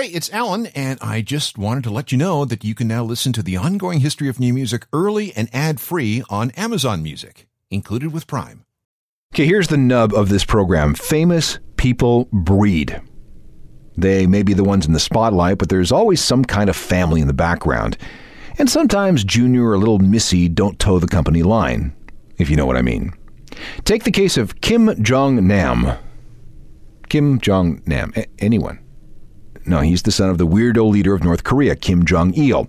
Hey, 0.00 0.06
it's 0.06 0.32
Alan, 0.32 0.64
and 0.68 0.98
I 1.02 1.20
just 1.20 1.58
wanted 1.58 1.84
to 1.84 1.90
let 1.90 2.10
you 2.10 2.16
know 2.16 2.46
that 2.46 2.64
you 2.64 2.74
can 2.74 2.88
now 2.88 3.04
listen 3.04 3.34
to 3.34 3.42
the 3.42 3.58
ongoing 3.58 4.00
history 4.00 4.30
of 4.30 4.40
new 4.40 4.54
music 4.54 4.86
early 4.94 5.30
and 5.36 5.50
ad 5.52 5.78
free 5.78 6.22
on 6.30 6.52
Amazon 6.52 7.02
Music, 7.02 7.46
included 7.70 8.10
with 8.10 8.26
Prime. 8.26 8.64
Okay, 9.34 9.44
here's 9.44 9.68
the 9.68 9.76
nub 9.76 10.14
of 10.14 10.30
this 10.30 10.42
program 10.42 10.94
Famous 10.94 11.58
People 11.76 12.30
Breed. 12.32 12.98
They 13.94 14.26
may 14.26 14.42
be 14.42 14.54
the 14.54 14.64
ones 14.64 14.86
in 14.86 14.94
the 14.94 15.00
spotlight, 15.00 15.58
but 15.58 15.68
there's 15.68 15.92
always 15.92 16.22
some 16.24 16.46
kind 16.46 16.70
of 16.70 16.76
family 16.76 17.20
in 17.20 17.26
the 17.26 17.34
background. 17.34 17.98
And 18.56 18.70
sometimes 18.70 19.22
Junior 19.22 19.68
or 19.68 19.76
little 19.76 19.98
Missy 19.98 20.48
don't 20.48 20.78
toe 20.78 20.98
the 20.98 21.08
company 21.08 21.42
line, 21.42 21.94
if 22.38 22.48
you 22.48 22.56
know 22.56 22.64
what 22.64 22.78
I 22.78 22.82
mean. 22.82 23.12
Take 23.84 24.04
the 24.04 24.10
case 24.10 24.38
of 24.38 24.62
Kim 24.62 25.04
Jong 25.04 25.46
Nam. 25.46 25.92
Kim 27.10 27.38
Jong 27.38 27.82
Nam. 27.84 28.14
A- 28.16 28.24
anyone? 28.38 28.78
No, 29.70 29.82
he's 29.82 30.02
the 30.02 30.10
son 30.10 30.28
of 30.28 30.36
the 30.36 30.48
weirdo 30.48 30.90
leader 30.90 31.14
of 31.14 31.22
North 31.22 31.44
Korea, 31.44 31.76
Kim 31.76 32.04
Jong 32.04 32.34
il. 32.34 32.68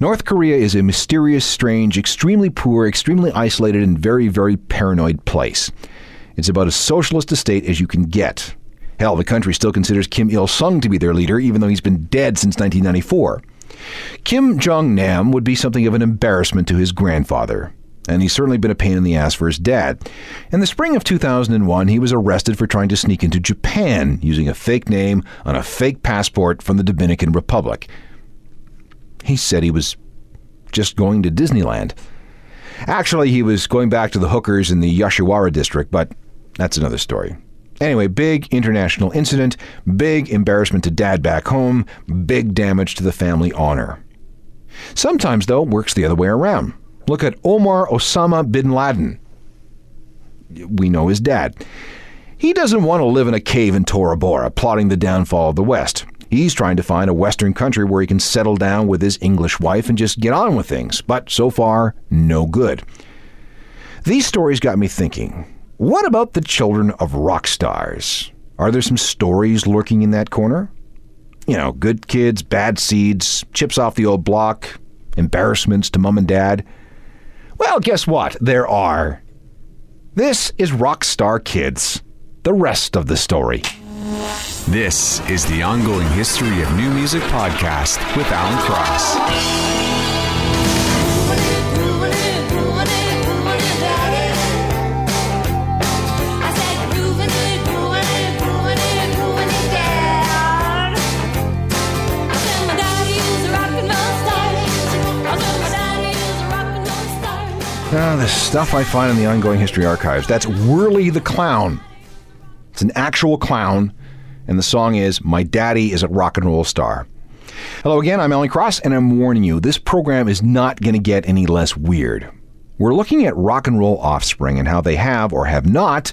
North 0.00 0.24
Korea 0.24 0.56
is 0.56 0.74
a 0.74 0.82
mysterious, 0.82 1.44
strange, 1.44 1.98
extremely 1.98 2.48
poor, 2.48 2.88
extremely 2.88 3.30
isolated, 3.32 3.82
and 3.82 3.98
very, 3.98 4.26
very 4.28 4.56
paranoid 4.56 5.22
place. 5.26 5.70
It's 6.36 6.48
about 6.48 6.66
as 6.66 6.74
socialist 6.74 7.30
a 7.30 7.36
state 7.36 7.66
as 7.66 7.78
you 7.78 7.86
can 7.86 8.04
get. 8.04 8.54
Hell, 8.98 9.16
the 9.16 9.22
country 9.22 9.52
still 9.52 9.70
considers 9.70 10.06
Kim 10.06 10.30
Il 10.30 10.46
sung 10.46 10.80
to 10.80 10.88
be 10.88 10.96
their 10.96 11.12
leader, 11.12 11.38
even 11.38 11.60
though 11.60 11.68
he's 11.68 11.82
been 11.82 12.04
dead 12.04 12.38
since 12.38 12.56
1994. 12.56 13.42
Kim 14.24 14.58
Jong 14.58 14.94
Nam 14.94 15.32
would 15.32 15.44
be 15.44 15.54
something 15.54 15.86
of 15.86 15.92
an 15.92 16.00
embarrassment 16.00 16.66
to 16.68 16.76
his 16.76 16.90
grandfather 16.90 17.74
and 18.08 18.22
he's 18.22 18.32
certainly 18.32 18.58
been 18.58 18.70
a 18.70 18.76
pain 18.76 18.96
in 18.96 19.02
the 19.02 19.16
ass 19.16 19.34
for 19.34 19.46
his 19.46 19.58
dad. 19.58 20.08
In 20.52 20.60
the 20.60 20.66
spring 20.66 20.96
of 20.96 21.04
2001, 21.04 21.88
he 21.88 21.98
was 21.98 22.12
arrested 22.12 22.56
for 22.56 22.66
trying 22.66 22.88
to 22.88 22.96
sneak 22.96 23.22
into 23.22 23.40
Japan 23.40 24.18
using 24.22 24.48
a 24.48 24.54
fake 24.54 24.88
name 24.88 25.22
on 25.44 25.54
a 25.54 25.62
fake 25.62 26.02
passport 26.02 26.62
from 26.62 26.76
the 26.76 26.82
Dominican 26.82 27.32
Republic. 27.32 27.88
He 29.24 29.36
said 29.36 29.62
he 29.62 29.70
was 29.70 29.96
just 30.72 30.96
going 30.96 31.22
to 31.22 31.30
Disneyland. 31.30 31.92
Actually, 32.86 33.30
he 33.30 33.42
was 33.42 33.66
going 33.66 33.90
back 33.90 34.10
to 34.12 34.18
the 34.18 34.28
hookers 34.28 34.70
in 34.70 34.80
the 34.80 34.98
Yoshiwara 34.98 35.52
district, 35.52 35.90
but 35.90 36.12
that's 36.56 36.78
another 36.78 36.98
story. 36.98 37.36
Anyway, 37.80 38.06
big 38.06 38.46
international 38.52 39.10
incident, 39.12 39.56
big 39.96 40.28
embarrassment 40.30 40.84
to 40.84 40.90
dad 40.90 41.22
back 41.22 41.48
home, 41.48 41.86
big 42.26 42.54
damage 42.54 42.94
to 42.94 43.02
the 43.02 43.12
family 43.12 43.52
honor. 43.52 44.04
Sometimes, 44.94 45.46
though, 45.46 45.62
works 45.62 45.94
the 45.94 46.04
other 46.04 46.14
way 46.14 46.28
around. 46.28 46.74
Look 47.10 47.24
at 47.24 47.34
Omar 47.42 47.88
Osama 47.88 48.48
bin 48.48 48.70
Laden. 48.70 49.18
We 50.68 50.88
know 50.88 51.08
his 51.08 51.18
dad. 51.18 51.56
He 52.38 52.52
doesn't 52.52 52.84
want 52.84 53.00
to 53.00 53.04
live 53.04 53.26
in 53.26 53.34
a 53.34 53.40
cave 53.40 53.74
in 53.74 53.84
Tora 53.84 54.16
Bora, 54.16 54.48
plotting 54.48 54.90
the 54.90 54.96
downfall 54.96 55.50
of 55.50 55.56
the 55.56 55.64
West. 55.64 56.06
He's 56.30 56.54
trying 56.54 56.76
to 56.76 56.84
find 56.84 57.10
a 57.10 57.14
Western 57.14 57.52
country 57.52 57.84
where 57.84 58.00
he 58.00 58.06
can 58.06 58.20
settle 58.20 58.54
down 58.54 58.86
with 58.86 59.02
his 59.02 59.18
English 59.20 59.58
wife 59.58 59.88
and 59.88 59.98
just 59.98 60.20
get 60.20 60.32
on 60.32 60.54
with 60.54 60.68
things. 60.68 61.00
But 61.00 61.28
so 61.28 61.50
far, 61.50 61.96
no 62.10 62.46
good. 62.46 62.84
These 64.04 64.26
stories 64.26 64.60
got 64.60 64.78
me 64.78 64.86
thinking 64.86 65.52
what 65.78 66.06
about 66.06 66.34
the 66.34 66.40
children 66.40 66.92
of 67.00 67.14
rock 67.14 67.48
stars? 67.48 68.30
Are 68.56 68.70
there 68.70 68.82
some 68.82 68.96
stories 68.96 69.66
lurking 69.66 70.02
in 70.02 70.12
that 70.12 70.30
corner? 70.30 70.70
You 71.48 71.56
know, 71.56 71.72
good 71.72 72.06
kids, 72.06 72.44
bad 72.44 72.78
seeds, 72.78 73.44
chips 73.52 73.78
off 73.78 73.96
the 73.96 74.06
old 74.06 74.22
block, 74.22 74.78
embarrassments 75.16 75.90
to 75.90 75.98
mom 75.98 76.16
and 76.16 76.28
dad. 76.28 76.64
Well, 77.60 77.78
guess 77.78 78.06
what? 78.06 78.38
There 78.40 78.66
are. 78.66 79.22
This 80.14 80.50
is 80.56 80.70
Rockstar 80.70 81.44
Kids. 81.44 82.02
The 82.42 82.54
rest 82.54 82.96
of 82.96 83.06
the 83.06 83.18
story. 83.18 83.60
This 84.66 85.20
is 85.28 85.44
the 85.44 85.62
ongoing 85.62 86.08
history 86.08 86.62
of 86.62 86.74
new 86.74 86.90
music 86.90 87.22
podcast 87.24 87.98
with 88.16 88.26
Alan 88.32 88.58
Cross. 88.60 90.00
Ah, 107.92 108.14
the 108.14 108.28
stuff 108.28 108.72
I 108.72 108.84
find 108.84 109.10
in 109.10 109.16
the 109.16 109.26
ongoing 109.26 109.58
history 109.58 109.84
archives. 109.84 110.24
That's 110.24 110.46
Whirly 110.46 111.10
the 111.10 111.20
Clown. 111.20 111.80
It's 112.70 112.82
an 112.82 112.92
actual 112.94 113.36
clown, 113.36 113.92
and 114.46 114.56
the 114.56 114.62
song 114.62 114.94
is 114.94 115.24
My 115.24 115.42
Daddy 115.42 115.90
is 115.90 116.04
a 116.04 116.08
Rock 116.08 116.36
and 116.36 116.46
Roll 116.46 116.62
Star. 116.62 117.08
Hello 117.82 118.00
again, 118.00 118.20
I'm 118.20 118.30
Alan 118.30 118.48
Cross, 118.48 118.78
and 118.80 118.94
I'm 118.94 119.18
warning 119.18 119.42
you, 119.42 119.58
this 119.58 119.76
program 119.76 120.28
is 120.28 120.40
not 120.40 120.80
going 120.80 120.92
to 120.92 121.00
get 121.00 121.28
any 121.28 121.46
less 121.46 121.76
weird. 121.76 122.30
We're 122.78 122.94
looking 122.94 123.26
at 123.26 123.36
rock 123.36 123.66
and 123.66 123.76
roll 123.76 123.98
offspring 123.98 124.60
and 124.60 124.68
how 124.68 124.80
they 124.80 124.94
have 124.94 125.32
or 125.32 125.46
have 125.46 125.68
not 125.68 126.12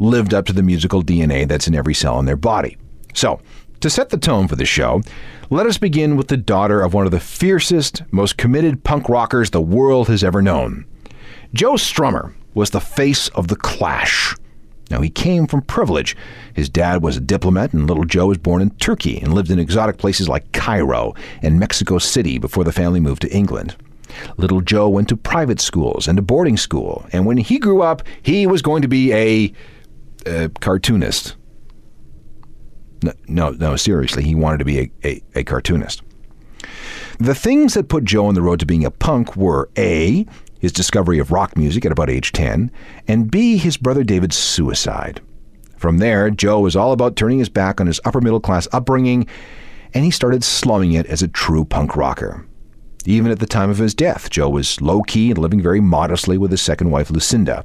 lived 0.00 0.34
up 0.34 0.46
to 0.46 0.52
the 0.52 0.64
musical 0.64 1.04
DNA 1.04 1.46
that's 1.46 1.68
in 1.68 1.76
every 1.76 1.94
cell 1.94 2.18
in 2.18 2.26
their 2.26 2.34
body. 2.34 2.78
So, 3.14 3.40
to 3.78 3.88
set 3.88 4.08
the 4.08 4.18
tone 4.18 4.48
for 4.48 4.56
the 4.56 4.64
show, 4.64 5.02
let 5.50 5.66
us 5.66 5.78
begin 5.78 6.16
with 6.16 6.26
the 6.26 6.36
daughter 6.36 6.82
of 6.82 6.94
one 6.94 7.06
of 7.06 7.12
the 7.12 7.20
fiercest, 7.20 8.02
most 8.10 8.36
committed 8.36 8.82
punk 8.82 9.08
rockers 9.08 9.50
the 9.50 9.60
world 9.60 10.08
has 10.08 10.24
ever 10.24 10.42
known. 10.42 10.84
Joe 11.56 11.72
Strummer 11.72 12.34
was 12.52 12.68
the 12.68 12.82
face 12.82 13.28
of 13.28 13.48
the 13.48 13.56
Clash. 13.56 14.36
Now, 14.90 15.00
he 15.00 15.08
came 15.08 15.46
from 15.46 15.62
privilege. 15.62 16.14
His 16.52 16.68
dad 16.68 17.02
was 17.02 17.16
a 17.16 17.20
diplomat, 17.20 17.72
and 17.72 17.86
little 17.86 18.04
Joe 18.04 18.26
was 18.26 18.36
born 18.36 18.60
in 18.60 18.68
Turkey 18.72 19.18
and 19.20 19.32
lived 19.32 19.50
in 19.50 19.58
exotic 19.58 19.96
places 19.96 20.28
like 20.28 20.52
Cairo 20.52 21.14
and 21.40 21.58
Mexico 21.58 21.96
City 21.96 22.36
before 22.36 22.62
the 22.62 22.72
family 22.72 23.00
moved 23.00 23.22
to 23.22 23.32
England. 23.34 23.74
Little 24.36 24.60
Joe 24.60 24.90
went 24.90 25.08
to 25.08 25.16
private 25.16 25.58
schools 25.58 26.06
and 26.06 26.18
a 26.18 26.22
boarding 26.22 26.58
school, 26.58 27.06
and 27.10 27.24
when 27.24 27.38
he 27.38 27.58
grew 27.58 27.80
up, 27.80 28.02
he 28.20 28.46
was 28.46 28.60
going 28.60 28.82
to 28.82 28.88
be 28.88 29.14
a, 29.14 29.50
a 30.26 30.50
cartoonist. 30.60 31.36
No, 33.02 33.12
no, 33.28 33.50
no, 33.52 33.76
seriously, 33.76 34.24
he 34.24 34.34
wanted 34.34 34.58
to 34.58 34.66
be 34.66 34.78
a, 34.78 34.90
a, 35.04 35.22
a 35.36 35.44
cartoonist. 35.44 36.02
The 37.18 37.34
things 37.34 37.72
that 37.74 37.88
put 37.88 38.04
Joe 38.04 38.26
on 38.26 38.34
the 38.34 38.42
road 38.42 38.60
to 38.60 38.66
being 38.66 38.84
a 38.84 38.90
punk 38.90 39.36
were 39.36 39.70
A, 39.78 40.26
his 40.66 40.72
discovery 40.72 41.20
of 41.20 41.30
rock 41.30 41.56
music 41.56 41.86
at 41.86 41.92
about 41.92 42.10
age 42.10 42.32
10, 42.32 42.72
and 43.06 43.30
B, 43.30 43.56
his 43.56 43.76
brother 43.76 44.02
David's 44.02 44.34
suicide. 44.34 45.20
From 45.76 45.98
there, 45.98 46.28
Joe 46.28 46.58
was 46.58 46.74
all 46.74 46.90
about 46.90 47.14
turning 47.14 47.38
his 47.38 47.48
back 47.48 47.80
on 47.80 47.86
his 47.86 48.00
upper 48.04 48.20
middle 48.20 48.40
class 48.40 48.66
upbringing, 48.72 49.28
and 49.94 50.04
he 50.04 50.10
started 50.10 50.42
slumming 50.42 50.92
it 50.92 51.06
as 51.06 51.22
a 51.22 51.28
true 51.28 51.64
punk 51.64 51.96
rocker. 51.96 52.44
Even 53.04 53.30
at 53.30 53.38
the 53.38 53.46
time 53.46 53.70
of 53.70 53.78
his 53.78 53.94
death, 53.94 54.28
Joe 54.28 54.48
was 54.48 54.80
low 54.80 55.02
key 55.02 55.30
and 55.30 55.38
living 55.38 55.62
very 55.62 55.80
modestly 55.80 56.36
with 56.36 56.50
his 56.50 56.62
second 56.62 56.90
wife, 56.90 57.12
Lucinda. 57.12 57.64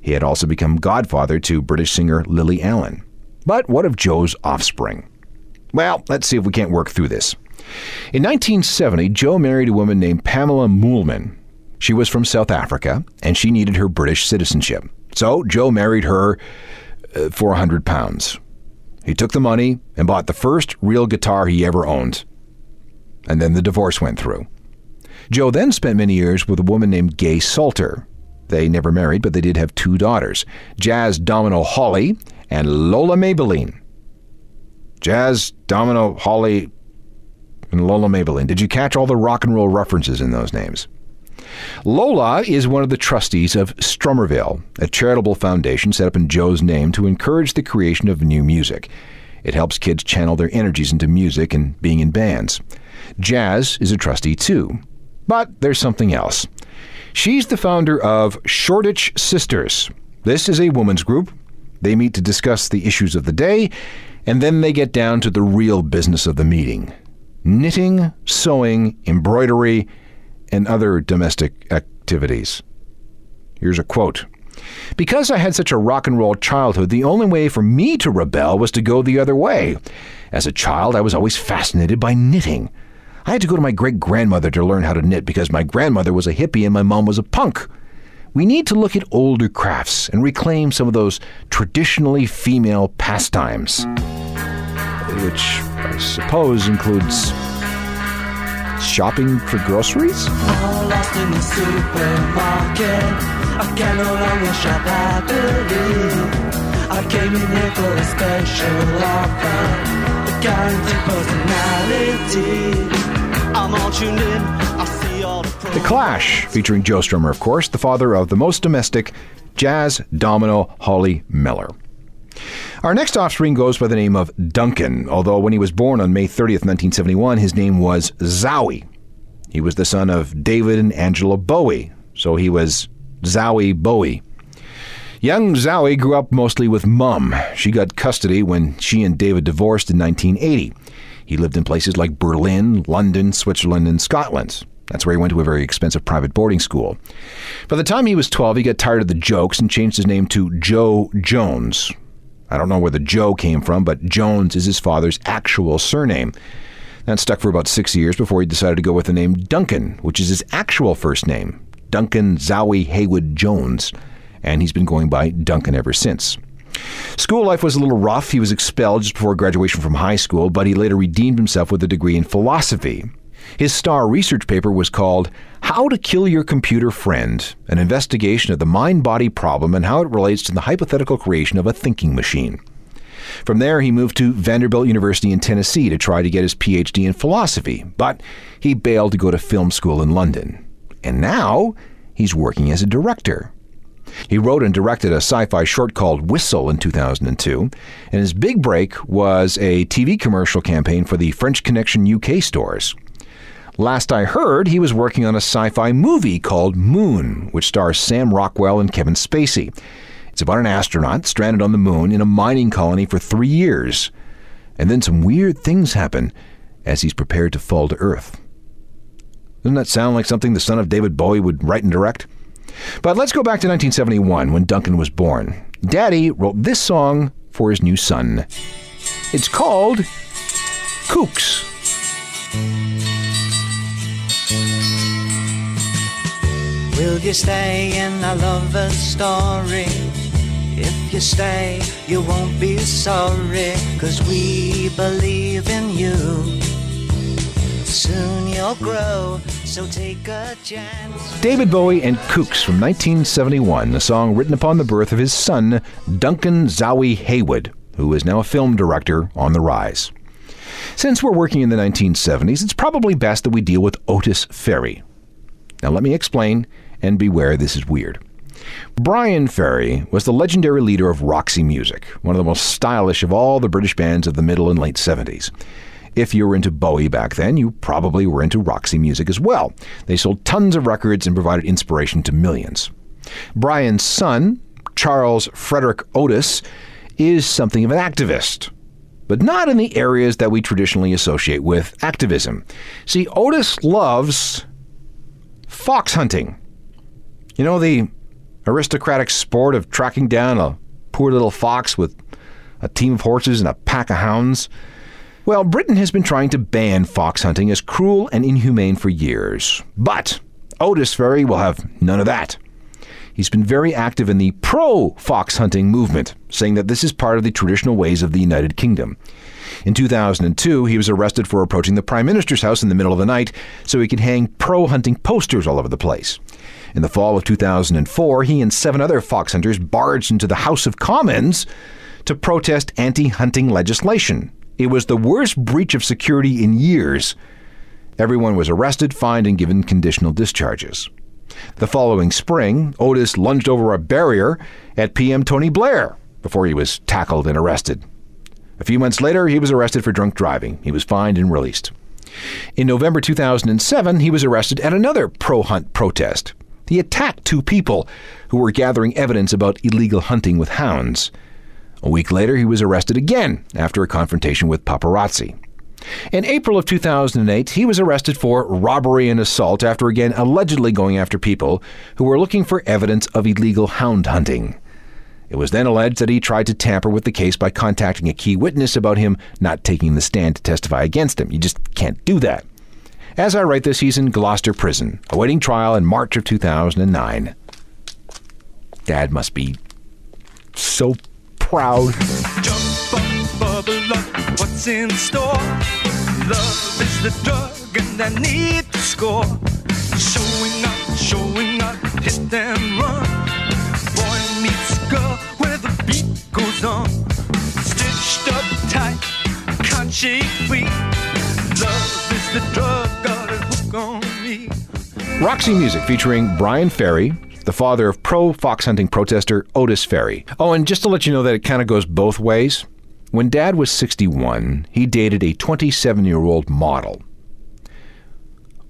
He 0.00 0.12
had 0.12 0.22
also 0.22 0.46
become 0.46 0.76
godfather 0.76 1.38
to 1.40 1.60
British 1.60 1.92
singer 1.92 2.24
Lily 2.26 2.62
Allen. 2.62 3.04
But 3.44 3.68
what 3.68 3.84
of 3.84 3.96
Joe's 3.96 4.34
offspring? 4.42 5.06
Well, 5.74 6.02
let's 6.08 6.26
see 6.26 6.38
if 6.38 6.44
we 6.44 6.52
can't 6.52 6.70
work 6.70 6.88
through 6.88 7.08
this. 7.08 7.34
In 8.14 8.22
1970, 8.22 9.10
Joe 9.10 9.38
married 9.38 9.68
a 9.68 9.74
woman 9.74 10.00
named 10.00 10.24
Pamela 10.24 10.68
Moolman, 10.68 11.36
she 11.82 11.92
was 11.92 12.08
from 12.08 12.24
South 12.24 12.52
Africa 12.52 13.04
and 13.24 13.36
she 13.36 13.50
needed 13.50 13.74
her 13.74 13.88
British 13.88 14.24
citizenship. 14.26 14.84
So 15.16 15.42
Joe 15.42 15.72
married 15.72 16.04
her 16.04 16.38
uh, 17.16 17.28
for 17.30 17.52
a 17.52 17.56
hundred 17.56 17.84
pounds. 17.84 18.38
He 19.04 19.14
took 19.14 19.32
the 19.32 19.40
money 19.40 19.80
and 19.96 20.06
bought 20.06 20.28
the 20.28 20.32
first 20.32 20.76
real 20.80 21.08
guitar 21.08 21.46
he 21.46 21.66
ever 21.66 21.84
owned. 21.84 22.24
And 23.26 23.42
then 23.42 23.54
the 23.54 23.62
divorce 23.62 24.00
went 24.00 24.16
through. 24.16 24.46
Joe 25.32 25.50
then 25.50 25.72
spent 25.72 25.96
many 25.96 26.14
years 26.14 26.46
with 26.46 26.60
a 26.60 26.62
woman 26.62 26.88
named 26.88 27.16
Gay 27.16 27.40
Salter. 27.40 28.06
They 28.46 28.68
never 28.68 28.92
married, 28.92 29.22
but 29.22 29.32
they 29.32 29.40
did 29.40 29.56
have 29.56 29.74
two 29.74 29.98
daughters 29.98 30.46
Jazz 30.78 31.18
Domino 31.18 31.64
Holly 31.64 32.16
and 32.48 32.92
Lola 32.92 33.16
Maybelline. 33.16 33.80
Jazz 35.00 35.50
Domino 35.66 36.14
Holly 36.14 36.70
and 37.72 37.84
Lola 37.88 38.06
Maybelline. 38.06 38.46
Did 38.46 38.60
you 38.60 38.68
catch 38.68 38.94
all 38.94 39.08
the 39.08 39.16
rock 39.16 39.42
and 39.42 39.52
roll 39.52 39.68
references 39.68 40.20
in 40.20 40.30
those 40.30 40.52
names? 40.52 40.86
Lola 41.84 42.42
is 42.42 42.68
one 42.68 42.82
of 42.82 42.88
the 42.88 42.96
trustees 42.96 43.56
of 43.56 43.76
Strummerville, 43.76 44.62
a 44.78 44.86
charitable 44.86 45.34
foundation 45.34 45.92
set 45.92 46.06
up 46.06 46.16
in 46.16 46.28
Joe's 46.28 46.62
name 46.62 46.92
to 46.92 47.06
encourage 47.06 47.54
the 47.54 47.62
creation 47.62 48.08
of 48.08 48.22
new 48.22 48.44
music. 48.44 48.88
It 49.44 49.54
helps 49.54 49.78
kids 49.78 50.04
channel 50.04 50.36
their 50.36 50.50
energies 50.52 50.92
into 50.92 51.08
music 51.08 51.52
and 51.52 51.80
being 51.80 52.00
in 52.00 52.10
bands. 52.10 52.60
Jazz 53.18 53.78
is 53.80 53.92
a 53.92 53.96
trustee 53.96 54.36
too. 54.36 54.78
But 55.26 55.60
there's 55.60 55.78
something 55.78 56.12
else. 56.12 56.46
She's 57.12 57.46
the 57.46 57.56
founder 57.56 58.02
of 58.02 58.38
Shoreditch 58.46 59.12
Sisters. 59.16 59.90
This 60.24 60.48
is 60.48 60.60
a 60.60 60.70
women's 60.70 61.02
group. 61.02 61.32
They 61.80 61.96
meet 61.96 62.14
to 62.14 62.20
discuss 62.20 62.68
the 62.68 62.86
issues 62.86 63.16
of 63.16 63.24
the 63.24 63.32
day, 63.32 63.70
and 64.24 64.40
then 64.40 64.60
they 64.60 64.72
get 64.72 64.92
down 64.92 65.20
to 65.22 65.30
the 65.30 65.42
real 65.42 65.82
business 65.82 66.26
of 66.26 66.36
the 66.36 66.44
meeting 66.44 66.92
knitting, 67.44 68.12
sewing, 68.24 68.96
embroidery, 69.06 69.88
and 70.52 70.68
other 70.68 71.00
domestic 71.00 71.66
activities. 71.72 72.62
Here's 73.58 73.78
a 73.78 73.84
quote 73.84 74.26
Because 74.96 75.30
I 75.30 75.38
had 75.38 75.54
such 75.54 75.72
a 75.72 75.76
rock 75.76 76.06
and 76.06 76.18
roll 76.18 76.34
childhood, 76.34 76.90
the 76.90 77.04
only 77.04 77.26
way 77.26 77.48
for 77.48 77.62
me 77.62 77.96
to 77.98 78.10
rebel 78.10 78.58
was 78.58 78.70
to 78.72 78.82
go 78.82 79.02
the 79.02 79.18
other 79.18 79.34
way. 79.34 79.78
As 80.30 80.46
a 80.46 80.52
child, 80.52 80.94
I 80.94 81.00
was 81.00 81.14
always 81.14 81.36
fascinated 81.36 81.98
by 81.98 82.14
knitting. 82.14 82.70
I 83.24 83.32
had 83.32 83.40
to 83.42 83.46
go 83.46 83.56
to 83.56 83.62
my 83.62 83.70
great 83.70 84.00
grandmother 84.00 84.50
to 84.50 84.64
learn 84.64 84.82
how 84.82 84.92
to 84.92 85.02
knit 85.02 85.24
because 85.24 85.52
my 85.52 85.62
grandmother 85.62 86.12
was 86.12 86.26
a 86.26 86.34
hippie 86.34 86.64
and 86.64 86.74
my 86.74 86.82
mom 86.82 87.06
was 87.06 87.18
a 87.18 87.22
punk. 87.22 87.66
We 88.34 88.46
need 88.46 88.66
to 88.68 88.74
look 88.74 88.96
at 88.96 89.04
older 89.12 89.48
crafts 89.48 90.08
and 90.08 90.22
reclaim 90.22 90.72
some 90.72 90.88
of 90.88 90.94
those 90.94 91.20
traditionally 91.50 92.26
female 92.26 92.88
pastimes, 92.88 93.84
which 95.22 95.60
I 95.84 95.98
suppose 95.98 96.66
includes 96.66 97.30
shopping 98.84 99.38
for 99.40 99.58
groceries? 99.58 100.26
The. 105.28 106.12
I 106.90 107.02
came 107.08 107.34
in 107.34 107.50
a 107.96 108.04
special 108.04 109.04
offer. 109.04 109.60
Guaranteed 110.42 111.02
personality. 111.06 112.52
I'm 113.54 113.74
all 113.74 113.90
tuned 113.90 114.20
in. 114.20 114.42
The 115.72 115.78
The 115.78 115.80
Clash, 115.86 116.46
featuring 116.46 116.82
Joe 116.82 116.98
Strummer, 116.98 117.30
of 117.30 117.40
course, 117.40 117.68
the 117.68 117.78
father 117.78 118.14
of 118.14 118.28
the 118.28 118.36
most 118.36 118.62
domestic 118.62 119.12
Jazz 119.54 120.00
Domino 120.16 120.74
Holly 120.80 121.22
Mellor. 121.28 121.68
Our 122.82 122.94
next 122.94 123.16
offspring 123.16 123.54
goes 123.54 123.78
by 123.78 123.86
the 123.86 123.94
name 123.94 124.16
of 124.16 124.32
Duncan, 124.48 125.08
although 125.08 125.38
when 125.38 125.52
he 125.52 125.58
was 125.60 125.70
born 125.70 126.00
on 126.00 126.12
May 126.12 126.26
30th, 126.26 126.66
1971, 126.66 127.38
his 127.38 127.54
name 127.54 127.78
was 127.78 128.10
Zowie. 128.18 128.84
He 129.50 129.60
was 129.60 129.76
the 129.76 129.84
son 129.84 130.10
of 130.10 130.42
David 130.42 130.80
and 130.80 130.92
Angela 130.94 131.36
Bowie, 131.36 131.92
so 132.14 132.34
he 132.34 132.48
was 132.48 132.88
Zowie 133.22 133.72
Bowie. 133.72 134.20
Young 135.20 135.54
Zowie 135.54 135.96
grew 135.96 136.16
up 136.16 136.32
mostly 136.32 136.66
with 136.66 136.84
mum. 136.84 137.32
She 137.54 137.70
got 137.70 137.94
custody 137.94 138.42
when 138.42 138.76
she 138.78 139.04
and 139.04 139.16
David 139.16 139.44
divorced 139.44 139.88
in 139.88 139.98
1980. 140.00 140.72
He 141.24 141.36
lived 141.36 141.56
in 141.56 141.62
places 141.62 141.96
like 141.96 142.18
Berlin, 142.18 142.84
London, 142.88 143.32
Switzerland, 143.32 143.86
and 143.86 144.02
Scotland. 144.02 144.64
That's 144.88 145.06
where 145.06 145.14
he 145.14 145.20
went 145.20 145.30
to 145.30 145.40
a 145.40 145.44
very 145.44 145.62
expensive 145.62 146.04
private 146.04 146.34
boarding 146.34 146.58
school. 146.58 146.98
By 147.68 147.76
the 147.76 147.84
time 147.84 148.06
he 148.06 148.16
was 148.16 148.28
12, 148.28 148.56
he 148.56 148.62
got 148.64 148.78
tired 148.78 149.02
of 149.02 149.08
the 149.08 149.14
jokes 149.14 149.60
and 149.60 149.70
changed 149.70 149.98
his 149.98 150.08
name 150.08 150.26
to 150.26 150.50
Joe 150.58 151.12
Jones. 151.20 151.92
I 152.52 152.58
don't 152.58 152.68
know 152.68 152.78
where 152.78 152.90
the 152.90 152.98
Joe 152.98 153.34
came 153.34 153.62
from, 153.62 153.82
but 153.82 154.04
Jones 154.04 154.54
is 154.54 154.66
his 154.66 154.78
father's 154.78 155.18
actual 155.24 155.78
surname. 155.78 156.34
That 157.06 157.18
stuck 157.18 157.40
for 157.40 157.48
about 157.48 157.66
six 157.66 157.96
years 157.96 158.14
before 158.14 158.42
he 158.42 158.46
decided 158.46 158.76
to 158.76 158.82
go 158.82 158.92
with 158.92 159.06
the 159.06 159.14
name 159.14 159.32
Duncan, 159.32 159.98
which 160.02 160.20
is 160.20 160.28
his 160.28 160.44
actual 160.52 160.94
first 160.94 161.26
name, 161.26 161.66
Duncan 161.88 162.36
Zowie 162.36 162.84
Haywood 162.84 163.34
Jones. 163.34 163.90
And 164.42 164.60
he's 164.60 164.72
been 164.72 164.84
going 164.84 165.08
by 165.08 165.30
Duncan 165.30 165.74
ever 165.74 165.94
since. 165.94 166.36
School 167.16 167.46
life 167.46 167.62
was 167.62 167.74
a 167.74 167.80
little 167.80 167.96
rough. 167.96 168.30
He 168.30 168.40
was 168.40 168.52
expelled 168.52 169.00
just 169.00 169.14
before 169.14 169.34
graduation 169.34 169.80
from 169.80 169.94
high 169.94 170.16
school, 170.16 170.50
but 170.50 170.66
he 170.66 170.74
later 170.74 170.96
redeemed 170.96 171.38
himself 171.38 171.72
with 171.72 171.82
a 171.82 171.88
degree 171.88 172.16
in 172.16 172.24
philosophy. 172.24 173.10
His 173.58 173.72
star 173.72 174.08
research 174.08 174.46
paper 174.46 174.70
was 174.70 174.90
called 174.90 175.30
How 175.62 175.88
to 175.88 175.98
Kill 175.98 176.26
Your 176.26 176.44
Computer 176.44 176.90
Friend 176.90 177.54
An 177.68 177.78
Investigation 177.78 178.52
of 178.52 178.58
the 178.58 178.66
Mind 178.66 179.02
Body 179.02 179.28
Problem 179.28 179.74
and 179.74 179.86
How 179.86 180.02
It 180.02 180.10
Relates 180.10 180.42
to 180.44 180.52
the 180.52 180.62
Hypothetical 180.62 181.18
Creation 181.18 181.58
of 181.58 181.66
a 181.66 181.72
Thinking 181.72 182.14
Machine. 182.14 182.60
From 183.44 183.58
there, 183.58 183.80
he 183.80 183.90
moved 183.90 184.16
to 184.18 184.32
Vanderbilt 184.32 184.88
University 184.88 185.32
in 185.32 185.40
Tennessee 185.40 185.88
to 185.88 185.98
try 185.98 186.22
to 186.22 186.30
get 186.30 186.42
his 186.42 186.54
PhD 186.54 187.06
in 187.06 187.12
philosophy, 187.12 187.84
but 187.96 188.22
he 188.60 188.74
bailed 188.74 189.12
to 189.12 189.18
go 189.18 189.30
to 189.30 189.38
film 189.38 189.70
school 189.70 190.02
in 190.02 190.10
London. 190.10 190.66
And 191.04 191.20
now 191.20 191.74
he's 192.14 192.34
working 192.34 192.70
as 192.70 192.82
a 192.82 192.86
director. 192.86 193.52
He 194.28 194.38
wrote 194.38 194.62
and 194.62 194.74
directed 194.74 195.12
a 195.12 195.16
sci 195.16 195.46
fi 195.46 195.64
short 195.64 195.94
called 195.94 196.30
Whistle 196.30 196.68
in 196.68 196.78
2002, 196.78 197.60
and 197.60 198.20
his 198.20 198.34
big 198.34 198.60
break 198.60 199.02
was 199.08 199.56
a 199.58 199.86
TV 199.86 200.18
commercial 200.18 200.60
campaign 200.60 201.04
for 201.04 201.16
the 201.16 201.30
French 201.32 201.62
Connection 201.62 202.12
UK 202.12 202.42
stores. 202.42 202.94
Last 203.78 204.12
I 204.12 204.24
heard, 204.24 204.68
he 204.68 204.78
was 204.78 204.92
working 204.92 205.24
on 205.24 205.34
a 205.34 205.38
sci 205.38 205.70
fi 205.70 205.92
movie 205.92 206.38
called 206.38 206.76
Moon, 206.76 207.48
which 207.52 207.68
stars 207.68 207.98
Sam 207.98 208.32
Rockwell 208.32 208.80
and 208.80 208.92
Kevin 208.92 209.14
Spacey. 209.14 209.74
It's 210.28 210.42
about 210.42 210.58
an 210.58 210.66
astronaut 210.66 211.24
stranded 211.24 211.62
on 211.62 211.72
the 211.72 211.78
moon 211.78 212.12
in 212.12 212.20
a 212.20 212.26
mining 212.26 212.68
colony 212.68 213.06
for 213.06 213.18
three 213.18 213.48
years. 213.48 214.10
And 214.76 214.90
then 214.90 215.00
some 215.00 215.22
weird 215.22 215.58
things 215.58 215.94
happen 215.94 216.32
as 216.84 217.00
he's 217.00 217.14
prepared 217.14 217.52
to 217.54 217.58
fall 217.58 217.88
to 217.88 217.96
Earth. 217.96 218.40
Doesn't 219.62 219.74
that 219.76 219.86
sound 219.86 220.16
like 220.16 220.26
something 220.26 220.52
the 220.52 220.60
son 220.60 220.78
of 220.78 220.88
David 220.88 221.16
Bowie 221.16 221.40
would 221.40 221.64
write 221.64 221.82
and 221.82 221.92
direct? 221.92 222.26
But 223.00 223.16
let's 223.16 223.32
go 223.32 223.42
back 223.42 223.60
to 223.60 223.68
1971 223.68 224.52
when 224.52 224.64
Duncan 224.64 224.96
was 224.96 225.08
born. 225.08 225.64
Daddy 225.82 226.30
wrote 226.30 226.62
this 226.62 226.80
song 226.80 227.32
for 227.52 227.70
his 227.70 227.82
new 227.82 227.96
son. 227.96 228.46
It's 229.32 229.48
called 229.48 229.98
Kooks. 231.08 231.68
Will 237.02 237.18
you 237.18 237.34
stay 237.34 237.98
in 237.98 238.22
our 238.22 238.36
lover's 238.36 238.92
story? 238.92 239.86
If 240.78 241.12
you 241.12 241.18
stay, 241.18 241.82
you 242.06 242.22
won't 242.22 242.60
be 242.60 242.78
sorry, 242.78 243.72
cause 243.98 244.22
we 244.28 244.88
believe 244.90 245.68
in 245.68 245.90
you. 245.90 246.14
Soon 247.84 248.46
you'll 248.46 248.76
grow, 248.76 249.40
so 249.64 249.84
take 249.88 250.28
a 250.28 250.56
chance. 250.62 251.40
David 251.40 251.72
Bowie 251.72 252.04
and 252.04 252.16
Kooks 252.18 252.64
from 252.64 252.80
1971, 252.80 253.96
a 253.96 254.00
song 254.00 254.36
written 254.36 254.54
upon 254.54 254.78
the 254.78 254.84
birth 254.84 255.10
of 255.10 255.18
his 255.18 255.32
son, 255.32 255.82
Duncan 256.20 256.66
Zowie 256.66 257.16
Haywood, 257.16 257.72
who 257.96 258.14
is 258.14 258.24
now 258.24 258.38
a 258.38 258.44
film 258.44 258.76
director 258.76 259.28
on 259.34 259.52
the 259.52 259.60
rise. 259.60 260.12
Since 260.94 261.20
we're 261.20 261.32
working 261.32 261.62
in 261.62 261.68
the 261.68 261.76
1970s, 261.76 262.62
it's 262.62 262.72
probably 262.72 263.16
best 263.16 263.42
that 263.42 263.50
we 263.50 263.60
deal 263.60 263.82
with 263.82 263.96
Otis 264.06 264.44
Ferry. 264.44 265.02
Now, 265.82 265.90
let 265.90 266.04
me 266.04 266.14
explain, 266.14 266.64
and 267.02 267.18
beware 267.18 267.56
this 267.56 267.76
is 267.76 267.86
weird. 267.86 268.18
Bryan 268.96 269.48
Ferry 269.48 270.06
was 270.10 270.24
the 270.24 270.32
legendary 270.32 270.80
leader 270.80 271.10
of 271.10 271.22
Roxy 271.22 271.62
Music, 271.62 272.04
one 272.22 272.34
of 272.34 272.38
the 272.38 272.44
most 272.44 272.70
stylish 272.70 273.22
of 273.22 273.32
all 273.32 273.60
the 273.60 273.68
British 273.68 273.94
bands 273.96 274.26
of 274.26 274.34
the 274.34 274.42
middle 274.42 274.70
and 274.70 274.78
late 274.78 274.96
70s. 274.96 275.50
If 276.14 276.34
you 276.34 276.46
were 276.46 276.54
into 276.54 276.70
Bowie 276.70 277.08
back 277.08 277.36
then, 277.36 277.56
you 277.56 277.70
probably 277.70 278.26
were 278.26 278.42
into 278.42 278.58
Roxy 278.58 278.98
Music 278.98 279.30
as 279.30 279.40
well. 279.40 279.72
They 280.06 280.16
sold 280.16 280.44
tons 280.44 280.76
of 280.76 280.86
records 280.86 281.26
and 281.26 281.34
provided 281.34 281.64
inspiration 281.64 282.22
to 282.24 282.32
millions. 282.32 282.90
Bryan's 283.56 284.02
son, 284.02 284.60
Charles 284.94 285.48
Frederick 285.54 286.02
Otis, 286.14 286.60
is 287.16 287.46
something 287.46 287.84
of 287.84 287.90
an 287.90 287.98
activist, 287.98 288.70
but 289.26 289.42
not 289.42 289.68
in 289.68 289.78
the 289.78 289.96
areas 289.96 290.36
that 290.36 290.50
we 290.50 290.60
traditionally 290.60 291.14
associate 291.14 291.62
with 291.62 291.96
activism. 292.02 292.64
See, 293.06 293.26
Otis 293.28 293.82
loves 293.82 294.66
fox 295.66 296.12
hunting. 296.12 296.58
You 297.62 297.66
know, 297.66 297.78
the 297.78 298.08
aristocratic 298.66 299.30
sport 299.30 299.76
of 299.76 299.88
tracking 299.88 300.26
down 300.26 300.58
a 300.58 300.76
poor 301.12 301.30
little 301.30 301.52
fox 301.52 301.96
with 301.96 302.16
a 302.80 302.88
team 302.88 303.12
of 303.12 303.20
horses 303.20 303.60
and 303.60 303.68
a 303.68 303.74
pack 303.74 304.10
of 304.10 304.16
hounds? 304.16 304.68
Well, 305.46 305.62
Britain 305.62 305.94
has 305.94 306.10
been 306.10 306.24
trying 306.24 306.48
to 306.48 306.58
ban 306.58 307.04
fox 307.04 307.44
hunting 307.44 307.70
as 307.70 307.80
cruel 307.80 308.28
and 308.32 308.44
inhumane 308.44 308.96
for 308.96 309.10
years. 309.10 309.84
But 309.96 310.40
Otis 310.80 311.14
Ferry 311.14 311.44
will 311.44 311.58
have 311.58 311.88
none 312.02 312.18
of 312.18 312.26
that. 312.26 312.58
He's 313.32 313.48
been 313.48 313.62
very 313.62 313.94
active 313.94 314.28
in 314.28 314.38
the 314.38 314.50
pro 314.50 315.10
fox 315.10 315.56
hunting 315.56 315.88
movement, 315.88 316.34
saying 316.48 316.74
that 316.74 316.88
this 316.88 317.04
is 317.04 317.12
part 317.12 317.38
of 317.38 317.44
the 317.44 317.52
traditional 317.52 317.94
ways 317.94 318.24
of 318.24 318.32
the 318.32 318.40
United 318.40 318.76
Kingdom. 318.76 319.16
In 319.84 319.94
2002, 319.94 320.86
he 320.86 320.96
was 320.96 321.08
arrested 321.08 321.46
for 321.48 321.62
approaching 321.62 321.94
the 321.94 322.02
Prime 322.02 322.26
Minister's 322.26 322.62
house 322.62 322.82
in 322.82 322.88
the 322.88 322.94
middle 322.94 323.12
of 323.12 323.18
the 323.18 323.26
night 323.26 323.52
so 323.84 324.00
he 324.00 324.08
could 324.08 324.20
hang 324.20 324.46
pro 324.46 324.86
hunting 324.86 325.16
posters 325.16 325.66
all 325.66 325.78
over 325.78 325.88
the 325.88 325.96
place. 325.96 326.38
In 326.94 327.02
the 327.02 327.08
fall 327.08 327.36
of 327.36 327.44
2004, 327.44 328.44
he 328.44 328.60
and 328.60 328.72
seven 328.72 329.00
other 329.00 329.20
fox 329.20 329.52
hunters 329.52 329.78
barged 329.78 330.30
into 330.30 330.46
the 330.46 330.54
House 330.54 330.86
of 330.86 330.96
Commons 330.96 331.66
to 332.26 332.34
protest 332.34 332.92
anti 332.96 333.28
hunting 333.28 333.68
legislation. 333.68 334.52
It 334.78 334.86
was 334.86 335.06
the 335.06 335.16
worst 335.16 335.56
breach 335.56 335.94
of 335.94 336.04
security 336.04 336.62
in 336.62 336.74
years. 336.74 337.34
Everyone 338.18 338.56
was 338.56 338.68
arrested, 338.68 339.14
fined, 339.14 339.46
and 339.46 339.58
given 339.58 339.82
conditional 339.82 340.32
discharges. 340.32 341.08
The 341.76 341.86
following 341.86 342.30
spring, 342.30 342.94
Otis 342.98 343.36
lunged 343.36 343.68
over 343.68 343.92
a 343.92 343.98
barrier 343.98 344.58
at 344.96 345.14
PM 345.14 345.44
Tony 345.44 345.68
Blair 345.68 346.16
before 346.42 346.66
he 346.66 346.74
was 346.74 346.98
tackled 347.00 347.46
and 347.46 347.56
arrested. 347.56 348.04
A 348.80 348.84
few 348.84 348.98
months 348.98 349.20
later, 349.20 349.48
he 349.48 349.58
was 349.58 349.70
arrested 349.70 350.02
for 350.02 350.12
drunk 350.12 350.34
driving. 350.34 350.78
He 350.82 350.90
was 350.90 351.04
fined 351.04 351.38
and 351.38 351.52
released. 351.52 351.92
In 352.76 352.86
November 352.86 353.20
2007, 353.20 354.20
he 354.20 354.30
was 354.30 354.44
arrested 354.44 354.80
at 354.80 354.94
another 354.94 355.28
pro 355.28 355.62
hunt 355.62 355.92
protest. 355.92 356.54
He 356.88 356.98
attacked 356.98 357.44
two 357.44 357.62
people 357.62 358.08
who 358.48 358.58
were 358.58 358.70
gathering 358.70 359.16
evidence 359.16 359.52
about 359.52 359.84
illegal 359.84 360.20
hunting 360.20 360.58
with 360.58 360.70
hounds. 360.70 361.30
A 362.02 362.10
week 362.10 362.32
later, 362.32 362.56
he 362.56 362.64
was 362.64 362.82
arrested 362.82 363.16
again 363.16 363.64
after 363.74 364.02
a 364.02 364.08
confrontation 364.08 364.68
with 364.68 364.84
paparazzi. 364.84 365.56
In 366.32 366.44
April 366.44 366.76
of 366.76 366.84
2008, 366.84 367.70
he 367.70 367.86
was 367.86 368.00
arrested 368.00 368.36
for 368.36 368.66
robbery 368.66 369.28
and 369.28 369.38
assault 369.38 369.84
after 369.84 370.08
again 370.08 370.32
allegedly 370.32 370.90
going 370.90 371.16
after 371.16 371.38
people 371.38 371.82
who 372.16 372.24
were 372.24 372.40
looking 372.40 372.64
for 372.64 372.82
evidence 372.86 373.26
of 373.28 373.46
illegal 373.46 373.86
hound 373.86 374.26
hunting. 374.26 374.76
It 375.52 375.58
was 375.58 375.70
then 375.70 375.84
alleged 375.84 376.16
that 376.20 376.30
he 376.30 376.40
tried 376.40 376.66
to 376.68 376.74
tamper 376.74 377.10
with 377.10 377.24
the 377.24 377.30
case 377.30 377.58
by 377.58 377.68
contacting 377.68 378.26
a 378.26 378.32
key 378.32 378.56
witness 378.56 378.96
about 378.96 379.18
him 379.18 379.36
not 379.60 379.84
taking 379.84 380.14
the 380.14 380.22
stand 380.22 380.56
to 380.56 380.62
testify 380.62 381.02
against 381.02 381.38
him. 381.38 381.52
You 381.52 381.58
just 381.58 381.94
can't 381.94 382.24
do 382.24 382.40
that. 382.40 382.64
As 383.36 383.54
I 383.54 383.62
write 383.62 383.82
this, 383.82 384.00
he's 384.00 384.16
in 384.16 384.30
Gloucester 384.30 384.72
Prison, 384.72 385.20
awaiting 385.28 385.60
trial 385.60 385.94
in 385.94 386.06
March 386.06 386.38
of 386.38 386.44
2009. 386.44 387.54
Dad 389.04 389.30
must 389.30 389.52
be 389.52 389.76
so 390.74 391.16
proud. 391.58 392.14
Jump 392.62 393.12
up, 393.12 393.60
bubble 393.60 394.12
up, 394.14 394.58
what's 394.58 394.86
in 394.86 395.10
store? 395.10 395.52
Love 396.48 396.98
is 396.98 397.22
the 397.22 397.40
drug 397.44 397.98
and 398.00 398.22
I 398.22 398.30
need 398.40 398.90
to 398.90 398.98
score. 398.98 399.44
Showing 400.16 400.84
up, 400.86 401.18
showing 401.18 401.82
up, 401.82 401.96
hit 402.22 402.54
and 402.54 402.98
run. 402.98 403.51
Shake. 410.22 410.44
Love 410.70 412.32
is 412.32 412.52
the 412.52 412.62
drug, 412.72 413.92
on 413.92 414.20
me. 414.44 414.68
Roxy 415.44 415.74
Music 415.74 416.00
featuring 416.04 416.56
Bryan 416.56 416.90
Ferry, 416.90 417.30
the 417.64 417.72
father 417.72 418.08
of 418.08 418.22
pro 418.22 418.52
fox 418.52 418.84
hunting 418.84 419.08
protester 419.08 419.66
Otis 419.74 420.04
Ferry. 420.04 420.46
Oh, 420.60 420.74
and 420.74 420.86
just 420.86 421.02
to 421.02 421.08
let 421.08 421.26
you 421.26 421.32
know 421.32 421.42
that 421.42 421.56
it 421.56 421.64
kind 421.64 421.82
of 421.82 421.88
goes 421.88 422.06
both 422.06 422.38
ways, 422.38 422.86
when 423.32 423.50
dad 423.50 423.74
was 423.74 423.90
61, 423.90 424.86
he 424.92 425.06
dated 425.06 425.42
a 425.42 425.54
27 425.54 426.24
year 426.24 426.38
old 426.38 426.70
model. 426.70 427.20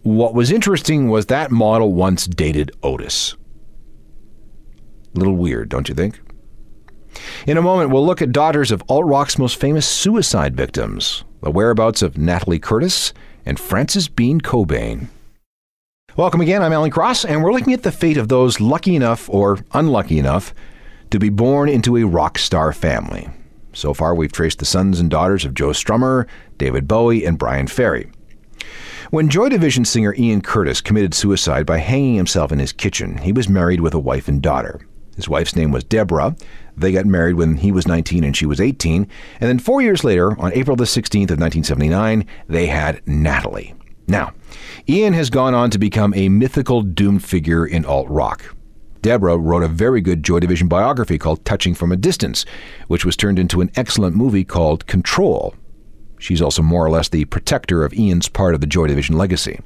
What 0.03 0.35
was 0.35 0.53
interesting 0.53 1.09
was 1.09 1.25
that 1.27 1.51
model 1.51 1.95
once 1.95 2.27
dated 2.27 2.73
Otis. 2.83 3.37
A 5.15 5.19
little 5.19 5.37
weird, 5.37 5.71
don't 5.71 5.89
you 5.89 5.95
think? 5.95 6.21
In 7.47 7.57
a 7.57 7.62
moment, 7.62 7.90
we'll 7.90 8.07
look 8.07 8.23
at 8.23 8.33
daughters 8.33 8.71
of 8.71 8.83
alt 8.88 9.04
rock's 9.04 9.38
most 9.38 9.57
famous 9.57 9.87
suicide 9.87 10.57
victims, 10.57 11.25
the 11.42 11.50
whereabouts 11.50 12.02
of 12.02 12.16
Natalie 12.16 12.59
Curtis 12.59 13.12
and 13.45 13.59
Frances 13.59 14.09
Bean 14.09 14.40
Cobain. 14.40 15.09
Welcome 16.16 16.40
again. 16.40 16.62
I'm 16.62 16.73
Alan 16.73 16.90
Cross, 16.90 17.25
and 17.25 17.42
we're 17.42 17.52
looking 17.52 17.73
at 17.73 17.83
the 17.83 17.90
fate 17.90 18.19
of 18.19 18.28
those 18.28 18.61
lucky 18.61 18.95
enough 18.95 19.31
or 19.31 19.59
unlucky 19.73 20.19
enough 20.19 20.54
to 21.11 21.19
be 21.19 21.31
born 21.31 21.69
into 21.69 21.97
a 21.97 22.04
rock 22.04 22.38
star 22.38 22.73
family. 22.73 23.31
So 23.73 23.95
far, 23.95 24.14
we've 24.14 24.33
traced 24.33 24.59
the 24.59 24.64
sons 24.64 25.00
and 25.00 25.11
daughters 25.11 25.45
of 25.45 25.54
Joe 25.54 25.69
Strummer, 25.69 26.26
David 26.59 26.87
Bowie, 26.87 27.25
and 27.25 27.38
Bryan 27.38 27.66
Ferry. 27.66 28.11
When 29.11 29.28
Joy 29.28 29.49
Division 29.49 29.85
singer 29.85 30.14
Ian 30.16 30.40
Curtis 30.42 30.81
committed 30.81 31.14
suicide 31.14 31.66
by 31.66 31.78
hanging 31.78 32.14
himself 32.14 32.52
in 32.52 32.59
his 32.59 32.73
kitchen, 32.73 33.19
he 33.19 33.33
was 33.33 33.49
married 33.49 33.81
with 33.81 33.95
a 33.95 33.99
wife 33.99 34.28
and 34.28 34.40
daughter. 34.40 34.87
His 35.16 35.28
wife's 35.28 35.57
name 35.57 35.71
was 35.71 35.85
Deborah. 35.85 36.37
They 36.76 36.93
got 36.93 37.07
married 37.07 37.35
when 37.35 37.59
he 37.59 37.71
was 37.73 37.87
19 37.87 38.25
and 38.25 38.37
she 38.37 38.47
was 38.47 38.61
18. 38.61 39.07
And 39.41 39.49
then 39.49 39.59
four 39.59 39.83
years 39.83 40.05
later, 40.05 40.38
on 40.41 40.52
April 40.55 40.76
the 40.76 40.85
16th 40.85 41.31
of 41.31 41.38
1979, 41.38 42.26
they 42.49 42.67
had 42.67 43.07
Natalie. 43.07 43.75
Now, 44.09 44.33
Ian 44.88 45.12
has 45.12 45.31
gone 45.31 45.55
on 45.55 45.71
to 45.71 45.79
become 45.79 46.12
a 46.14 46.29
mythical 46.29 46.83
doomed 46.83 47.25
figure 47.25 47.67
in 47.67 47.85
alt 47.85 48.09
rock. 48.09 48.55
Deborah 49.02 49.37
wrote 49.37 49.64
a 49.64 49.69
very 49.69 50.00
good 50.00 50.23
Joy 50.23 50.38
Division 50.41 50.69
biography 50.69 51.19
called 51.19 51.45
Touching 51.45 51.75
from 51.75 51.91
a 51.91 51.97
Distance, 51.97 52.45
which 52.87 53.05
was 53.05 53.17
turned 53.17 53.38
into 53.38 53.61
an 53.61 53.71
excellent 53.75 54.14
movie 54.14 54.45
called 54.45 54.87
Control. 54.87 55.55
She's 56.19 56.41
also 56.41 56.62
more 56.62 56.87
or 56.87 56.91
less 56.91 57.09
the 57.09 57.25
protector 57.25 57.85
of 57.85 57.93
Ian's 57.95 58.29
part 58.29 58.55
of 58.55 58.61
the 58.61 58.67
Joy 58.67 58.87
Division 58.87 59.19
legacy. 59.19 59.61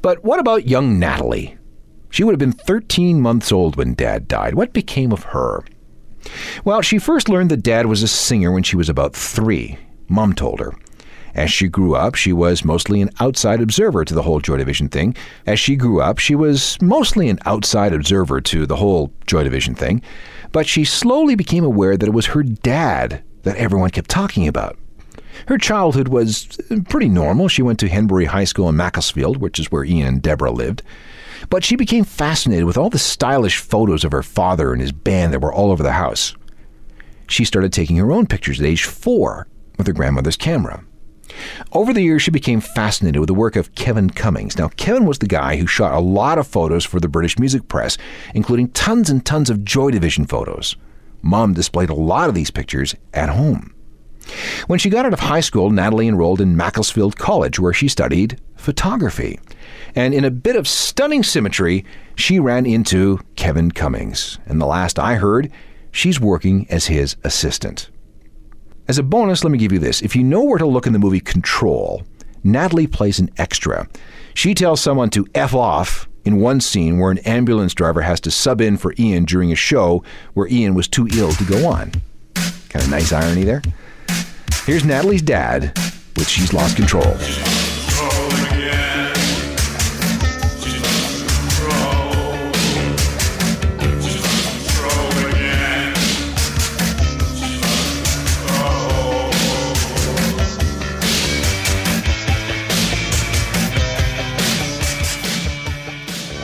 But 0.00 0.24
what 0.24 0.40
about 0.40 0.66
young 0.66 0.98
Natalie? 0.98 1.58
She 2.08 2.24
would 2.24 2.32
have 2.32 2.38
been 2.38 2.52
13 2.52 3.20
months 3.20 3.52
old 3.52 3.76
when 3.76 3.94
Dad 3.94 4.28
died. 4.28 4.54
What 4.54 4.72
became 4.72 5.12
of 5.12 5.24
her? 5.24 5.62
Well, 6.64 6.80
she 6.80 6.98
first 6.98 7.28
learned 7.28 7.50
that 7.50 7.62
Dad 7.62 7.86
was 7.86 8.02
a 8.02 8.08
singer 8.08 8.52
when 8.52 8.62
she 8.62 8.76
was 8.76 8.88
about 8.88 9.14
three. 9.14 9.78
Mom 10.08 10.32
told 10.32 10.60
her. 10.60 10.72
As 11.34 11.50
she 11.50 11.66
grew 11.66 11.96
up, 11.96 12.14
she 12.14 12.32
was 12.32 12.64
mostly 12.64 13.00
an 13.00 13.10
outside 13.18 13.60
observer 13.60 14.04
to 14.04 14.14
the 14.14 14.22
whole 14.22 14.40
Joy 14.40 14.56
Division 14.58 14.88
thing. 14.88 15.16
As 15.46 15.58
she 15.58 15.74
grew 15.74 16.00
up, 16.00 16.18
she 16.18 16.36
was 16.36 16.80
mostly 16.80 17.28
an 17.28 17.40
outside 17.44 17.92
observer 17.92 18.40
to 18.40 18.66
the 18.66 18.76
whole 18.76 19.12
Joy 19.26 19.42
Division 19.42 19.74
thing. 19.74 20.00
But 20.52 20.68
she 20.68 20.84
slowly 20.84 21.34
became 21.34 21.64
aware 21.64 21.96
that 21.96 22.08
it 22.08 22.14
was 22.14 22.26
her 22.26 22.44
dad 22.44 23.22
that 23.42 23.56
everyone 23.56 23.90
kept 23.90 24.10
talking 24.10 24.46
about. 24.46 24.78
Her 25.48 25.58
childhood 25.58 26.08
was 26.08 26.56
pretty 26.88 27.08
normal. 27.08 27.48
She 27.48 27.62
went 27.62 27.80
to 27.80 27.88
Henbury 27.88 28.26
High 28.26 28.44
School 28.44 28.68
in 28.68 28.76
Macclesfield, 28.76 29.38
which 29.38 29.58
is 29.58 29.72
where 29.72 29.84
Ian 29.84 30.06
and 30.06 30.22
Deborah 30.22 30.52
lived. 30.52 30.82
But 31.50 31.64
she 31.64 31.76
became 31.76 32.04
fascinated 32.04 32.64
with 32.64 32.76
all 32.76 32.90
the 32.90 32.98
stylish 32.98 33.58
photos 33.58 34.04
of 34.04 34.12
her 34.12 34.22
father 34.22 34.72
and 34.72 34.80
his 34.80 34.92
band 34.92 35.32
that 35.32 35.40
were 35.40 35.52
all 35.52 35.70
over 35.70 35.82
the 35.82 35.92
house. 35.92 36.34
She 37.28 37.44
started 37.44 37.72
taking 37.72 37.96
her 37.96 38.12
own 38.12 38.26
pictures 38.26 38.60
at 38.60 38.66
age 38.66 38.84
four 38.84 39.46
with 39.78 39.86
her 39.86 39.92
grandmother's 39.92 40.36
camera. 40.36 40.84
Over 41.72 41.92
the 41.92 42.02
years, 42.02 42.22
she 42.22 42.30
became 42.30 42.60
fascinated 42.60 43.18
with 43.18 43.28
the 43.28 43.34
work 43.34 43.56
of 43.56 43.74
Kevin 43.74 44.10
Cummins. 44.10 44.58
Now, 44.58 44.68
Kevin 44.68 45.06
was 45.06 45.18
the 45.18 45.26
guy 45.26 45.56
who 45.56 45.66
shot 45.66 45.94
a 45.94 46.00
lot 46.00 46.38
of 46.38 46.46
photos 46.46 46.84
for 46.84 47.00
the 47.00 47.08
British 47.08 47.38
music 47.38 47.66
press, 47.68 47.96
including 48.34 48.68
tons 48.68 49.10
and 49.10 49.24
tons 49.24 49.50
of 49.50 49.64
Joy 49.64 49.90
Division 49.90 50.26
photos. 50.26 50.76
Mom 51.22 51.54
displayed 51.54 51.90
a 51.90 51.94
lot 51.94 52.28
of 52.28 52.34
these 52.34 52.50
pictures 52.50 52.94
at 53.14 53.30
home. 53.30 53.74
When 54.66 54.78
she 54.78 54.90
got 54.90 55.06
out 55.06 55.12
of 55.12 55.20
high 55.20 55.40
school, 55.40 55.70
Natalie 55.70 56.08
enrolled 56.08 56.40
in 56.40 56.56
Macclesfield 56.56 57.16
College, 57.16 57.58
where 57.58 57.72
she 57.72 57.88
studied 57.88 58.40
photography. 58.56 59.38
And 59.94 60.14
in 60.14 60.24
a 60.24 60.30
bit 60.30 60.56
of 60.56 60.66
stunning 60.66 61.22
symmetry, 61.22 61.84
she 62.16 62.40
ran 62.40 62.66
into 62.66 63.20
Kevin 63.36 63.70
Cummins. 63.70 64.38
And 64.46 64.60
the 64.60 64.66
last 64.66 64.98
I 64.98 65.14
heard, 65.14 65.52
she's 65.92 66.20
working 66.20 66.66
as 66.70 66.86
his 66.86 67.16
assistant. 67.24 67.90
As 68.88 68.98
a 68.98 69.02
bonus, 69.02 69.44
let 69.44 69.50
me 69.50 69.58
give 69.58 69.72
you 69.72 69.78
this. 69.78 70.02
If 70.02 70.14
you 70.14 70.22
know 70.22 70.42
where 70.42 70.58
to 70.58 70.66
look 70.66 70.86
in 70.86 70.92
the 70.92 70.98
movie 70.98 71.20
Control, 71.20 72.02
Natalie 72.42 72.86
plays 72.86 73.18
an 73.18 73.30
extra. 73.38 73.88
She 74.34 74.54
tells 74.54 74.80
someone 74.80 75.10
to 75.10 75.26
F 75.34 75.54
off 75.54 76.08
in 76.24 76.40
one 76.40 76.60
scene 76.60 76.98
where 76.98 77.10
an 77.10 77.18
ambulance 77.18 77.74
driver 77.74 78.02
has 78.02 78.20
to 78.20 78.30
sub 78.30 78.60
in 78.60 78.76
for 78.76 78.94
Ian 78.98 79.24
during 79.24 79.52
a 79.52 79.56
show 79.56 80.02
where 80.34 80.48
Ian 80.48 80.74
was 80.74 80.88
too 80.88 81.08
ill 81.16 81.32
to 81.32 81.44
go 81.44 81.66
on. 81.68 81.92
Kind 82.68 82.84
of 82.84 82.90
nice 82.90 83.12
irony 83.12 83.44
there. 83.44 83.62
Here's 84.66 84.82
Natalie's 84.82 85.20
dad 85.20 85.78
with 86.16 86.26
She's 86.26 86.54
Lost 86.54 86.74
Control. 86.74 87.04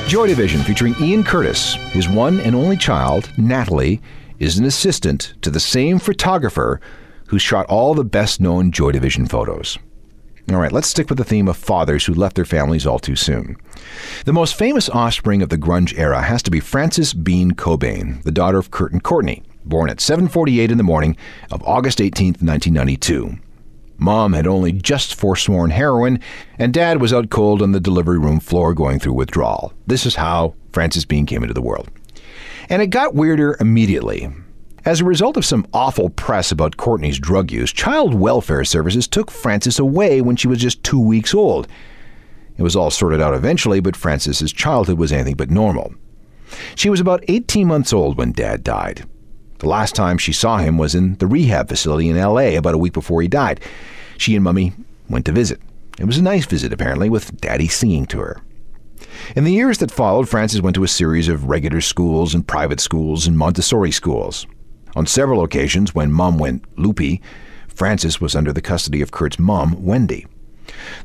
Joy 0.07 0.27
Division 0.27 0.61
featuring 0.61 0.95
Ian 1.01 1.25
Curtis. 1.25 1.77
His 1.93 2.07
one 2.07 2.41
and 2.41 2.55
only 2.55 2.77
child, 2.77 3.31
Natalie, 3.39 4.03
is 4.39 4.59
an 4.59 4.67
assistant 4.67 5.33
to 5.41 5.49
the 5.49 5.59
same 5.59 5.99
photographer 5.99 6.83
who 7.31 7.39
shot 7.39 7.65
all 7.67 7.95
the 7.95 8.05
best 8.05 8.41
known 8.41 8.73
Joy 8.73 8.91
Division 8.91 9.25
photos. 9.25 9.79
All 10.51 10.57
right, 10.57 10.73
let's 10.73 10.89
stick 10.89 11.09
with 11.09 11.17
the 11.17 11.25
theme 11.25 11.47
of 11.47 11.57
fathers 11.57 12.05
who 12.05 12.13
left 12.13 12.35
their 12.35 12.45
families 12.45 12.85
all 12.85 12.99
too 12.99 13.15
soon. 13.15 13.57
The 14.25 14.33
most 14.33 14.57
famous 14.57 14.89
offspring 14.89 15.41
of 15.41 15.49
the 15.49 15.57
grunge 15.57 15.97
era 15.97 16.23
has 16.23 16.43
to 16.43 16.51
be 16.51 16.59
Frances 16.59 17.15
Bean 17.15 17.53
Cobain, 17.53 18.21
the 18.25 18.33
daughter 18.33 18.59
of 18.59 18.73
Kurt 18.73 18.91
and 18.91 19.05
Courtney, 19.05 19.45
born 19.65 19.89
at 19.89 20.01
7:48 20.01 20.73
in 20.73 20.77
the 20.77 20.83
morning 20.83 21.17
of 21.53 21.63
August 21.63 22.01
18, 22.01 22.35
1992. 22.41 23.39
Mom 23.97 24.33
had 24.33 24.49
only 24.49 24.73
just 24.73 25.15
forsworn 25.15 25.71
heroin, 25.71 26.19
and 26.59 26.75
Dad 26.75 27.01
was 27.01 27.13
out 27.13 27.31
cold 27.31 27.63
on 27.63 27.71
the 27.71 27.79
delivery 27.79 28.19
room 28.19 28.41
floor 28.41 28.75
going 28.75 28.99
through 28.99 29.13
withdrawal. 29.13 29.73
This 29.87 30.05
is 30.05 30.17
how 30.17 30.55
Frances 30.73 31.05
Bean 31.05 31.27
came 31.27 31.43
into 31.43 31.55
the 31.55 31.63
world. 31.63 31.89
And 32.69 32.83
it 32.83 32.89
got 32.89 33.15
weirder 33.15 33.57
immediately. 33.61 34.31
As 34.85 35.01
a 35.01 35.05
result 35.05 35.37
of 35.37 35.45
some 35.45 35.67
awful 35.75 36.09
press 36.09 36.51
about 36.51 36.79
Courtney's 36.79 37.19
drug 37.19 37.53
use, 37.53 37.71
Child 37.71 38.15
Welfare 38.15 38.65
Services 38.65 39.07
took 39.07 39.31
Frances 39.31 39.79
away 39.79 40.23
when 40.23 40.37
she 40.37 40.49
was 40.49 40.59
just 40.59 40.83
two 40.83 41.01
weeks 41.01 41.35
old. 41.35 41.69
It 42.57 42.63
was 42.63 42.75
all 42.75 42.91
sorted 42.91 43.21
out 43.21 43.35
eventually, 43.35 43.81
but 43.81 43.95
Frances's 43.95 44.53
childhood 44.53 44.99
was 44.99 45.13
anything 45.13 45.35
but 45.35 45.51
normal. 45.51 45.95
She 46.77 46.89
was 46.89 46.99
about 46.99 47.25
18 47.29 47.67
months 47.67 47.93
old 47.93 48.17
when 48.17 48.33
Dad 48.33 48.65
died. 48.65 49.07
The 49.59 49.69
last 49.69 49.95
time 49.95 50.17
she 50.17 50.33
saw 50.33 50.57
him 50.57 50.79
was 50.79 50.95
in 50.95 51.17
the 51.17 51.27
rehab 51.27 51.69
facility 51.69 52.09
in 52.09 52.17
LA 52.17 52.57
about 52.57 52.75
a 52.75 52.79
week 52.79 52.95
before 52.95 53.21
he 53.21 53.29
died. 53.29 53.61
She 54.17 54.35
and 54.35 54.43
Mummy 54.43 54.73
went 55.11 55.27
to 55.27 55.33
visit. 55.33 55.61
It 55.99 56.07
was 56.07 56.17
a 56.17 56.23
nice 56.23 56.47
visit, 56.47 56.73
apparently, 56.73 57.11
with 57.11 57.39
Daddy 57.43 57.69
singing 57.69 58.07
to 58.07 58.19
her. 58.21 58.41
In 59.37 59.45
the 59.45 59.53
years 59.53 59.77
that 59.79 59.91
followed, 59.91 60.29
Frances 60.29 60.63
went 60.63 60.75
to 60.77 60.85
a 60.85 60.89
series 60.89 61.29
of 61.29 61.45
regular 61.45 61.83
schools 61.83 62.35
and 62.35 62.47
private 62.47 62.81
schools 62.81 63.27
and 63.27 63.37
Montessori 63.37 63.91
schools. 63.91 64.47
On 64.97 65.07
several 65.07 65.43
occasions, 65.43 65.95
when 65.95 66.13
Mom 66.13 66.39
went 66.39 66.65
loopy, 66.79 67.21
Frances 67.69 68.21
was 68.21 68.35
under 68.35 68.53
the 68.53 68.61
custody 68.61 69.01
of 69.01 69.11
Kurt's 69.11 69.39
mom, 69.39 69.83
Wendy. 69.85 70.27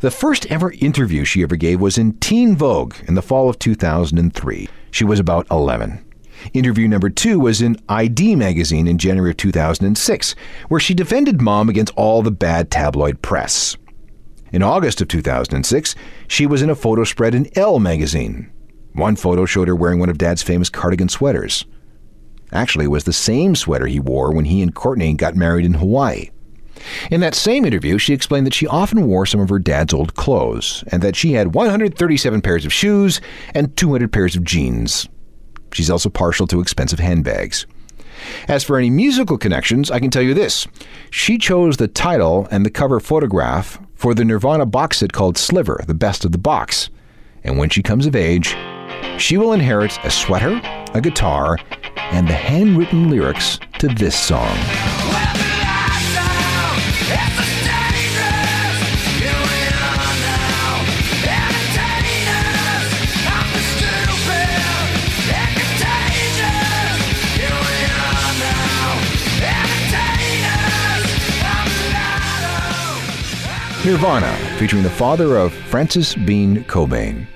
The 0.01 0.11
first 0.11 0.45
ever 0.47 0.73
interview 0.79 1.23
she 1.23 1.43
ever 1.43 1.55
gave 1.55 1.81
was 1.81 1.97
in 1.97 2.13
Teen 2.19 2.55
Vogue 2.55 2.95
in 3.07 3.15
the 3.15 3.21
fall 3.21 3.49
of 3.49 3.59
2003. 3.59 4.69
She 4.91 5.03
was 5.03 5.19
about 5.19 5.47
11. 5.49 6.03
Interview 6.53 6.87
number 6.87 7.09
two 7.09 7.39
was 7.39 7.61
in 7.61 7.77
ID 7.89 8.35
magazine 8.35 8.87
in 8.87 8.97
January 8.97 9.31
of 9.31 9.37
2006, 9.37 10.35
where 10.67 10.79
she 10.79 10.93
defended 10.93 11.41
mom 11.41 11.69
against 11.69 11.93
all 11.95 12.21
the 12.21 12.31
bad 12.31 12.69
tabloid 12.69 13.21
press. 13.21 13.77
In 14.51 14.61
August 14.61 15.01
of 15.01 15.07
2006, 15.07 15.95
she 16.27 16.45
was 16.45 16.61
in 16.61 16.69
a 16.69 16.75
photo 16.75 17.03
spread 17.03 17.33
in 17.35 17.49
Elle 17.57 17.79
magazine. 17.79 18.51
One 18.93 19.15
photo 19.15 19.45
showed 19.45 19.67
her 19.67 19.75
wearing 19.75 19.99
one 19.99 20.09
of 20.09 20.17
Dad's 20.17 20.43
famous 20.43 20.69
cardigan 20.69 21.09
sweaters. 21.09 21.65
Actually, 22.55 22.87
was 22.87 23.03
the 23.03 23.13
same 23.13 23.53
sweater 23.53 23.85
he 23.85 23.99
wore 23.99 24.31
when 24.31 24.45
he 24.45 24.61
and 24.61 24.73
Courtney 24.73 25.13
got 25.13 25.35
married 25.35 25.65
in 25.65 25.75
Hawaii. 25.75 26.29
In 27.11 27.19
that 27.21 27.35
same 27.35 27.65
interview, 27.65 27.97
she 27.97 28.13
explained 28.13 28.47
that 28.47 28.53
she 28.53 28.67
often 28.67 29.07
wore 29.07 29.25
some 29.25 29.41
of 29.41 29.49
her 29.49 29.59
dad's 29.59 29.93
old 29.93 30.15
clothes 30.15 30.83
and 30.87 31.01
that 31.01 31.15
she 31.15 31.33
had 31.33 31.53
137 31.53 32.41
pairs 32.41 32.65
of 32.65 32.71
shoes 32.73 33.19
and 33.53 33.75
200 33.75 34.11
pairs 34.11 34.35
of 34.35 34.43
jeans. 34.43 35.07
She's 35.73 35.89
also 35.89 36.09
partial 36.09 36.47
to 36.47 36.61
expensive 36.61 36.99
handbags. 36.99 37.65
As 38.47 38.63
for 38.63 38.77
any 38.77 38.89
musical 38.89 39.37
connections, 39.37 39.91
I 39.91 39.99
can 39.99 40.09
tell 40.09 40.21
you 40.21 40.33
this. 40.33 40.67
She 41.11 41.37
chose 41.37 41.77
the 41.77 41.87
title 41.87 42.47
and 42.49 42.65
the 42.65 42.69
cover 42.69 42.99
photograph 42.99 43.79
for 43.95 44.13
the 44.13 44.23
Nirvana 44.23 44.65
box 44.65 44.97
set 44.97 45.11
called 45.11 45.37
Sliver, 45.37 45.83
the 45.87 45.93
best 45.93 46.23
of 46.23 46.31
the 46.31 46.37
box. 46.37 46.89
And 47.43 47.57
when 47.57 47.69
she 47.69 47.83
comes 47.83 48.05
of 48.05 48.15
age, 48.15 48.55
she 49.17 49.37
will 49.37 49.53
inherit 49.53 49.97
a 50.03 50.09
sweater, 50.11 50.61
a 50.93 51.01
guitar, 51.01 51.57
and 52.11 52.27
the 52.27 52.33
handwritten 52.33 53.09
lyrics 53.09 53.59
to 53.79 53.87
this 53.87 54.17
song. 54.17 54.57
Nirvana, 73.85 74.35
featuring 74.57 74.81
the 74.81 74.89
father 74.89 75.37
of 75.37 75.53
Frances 75.53 76.15
Bean 76.15 76.63
Cobain. 76.63 77.27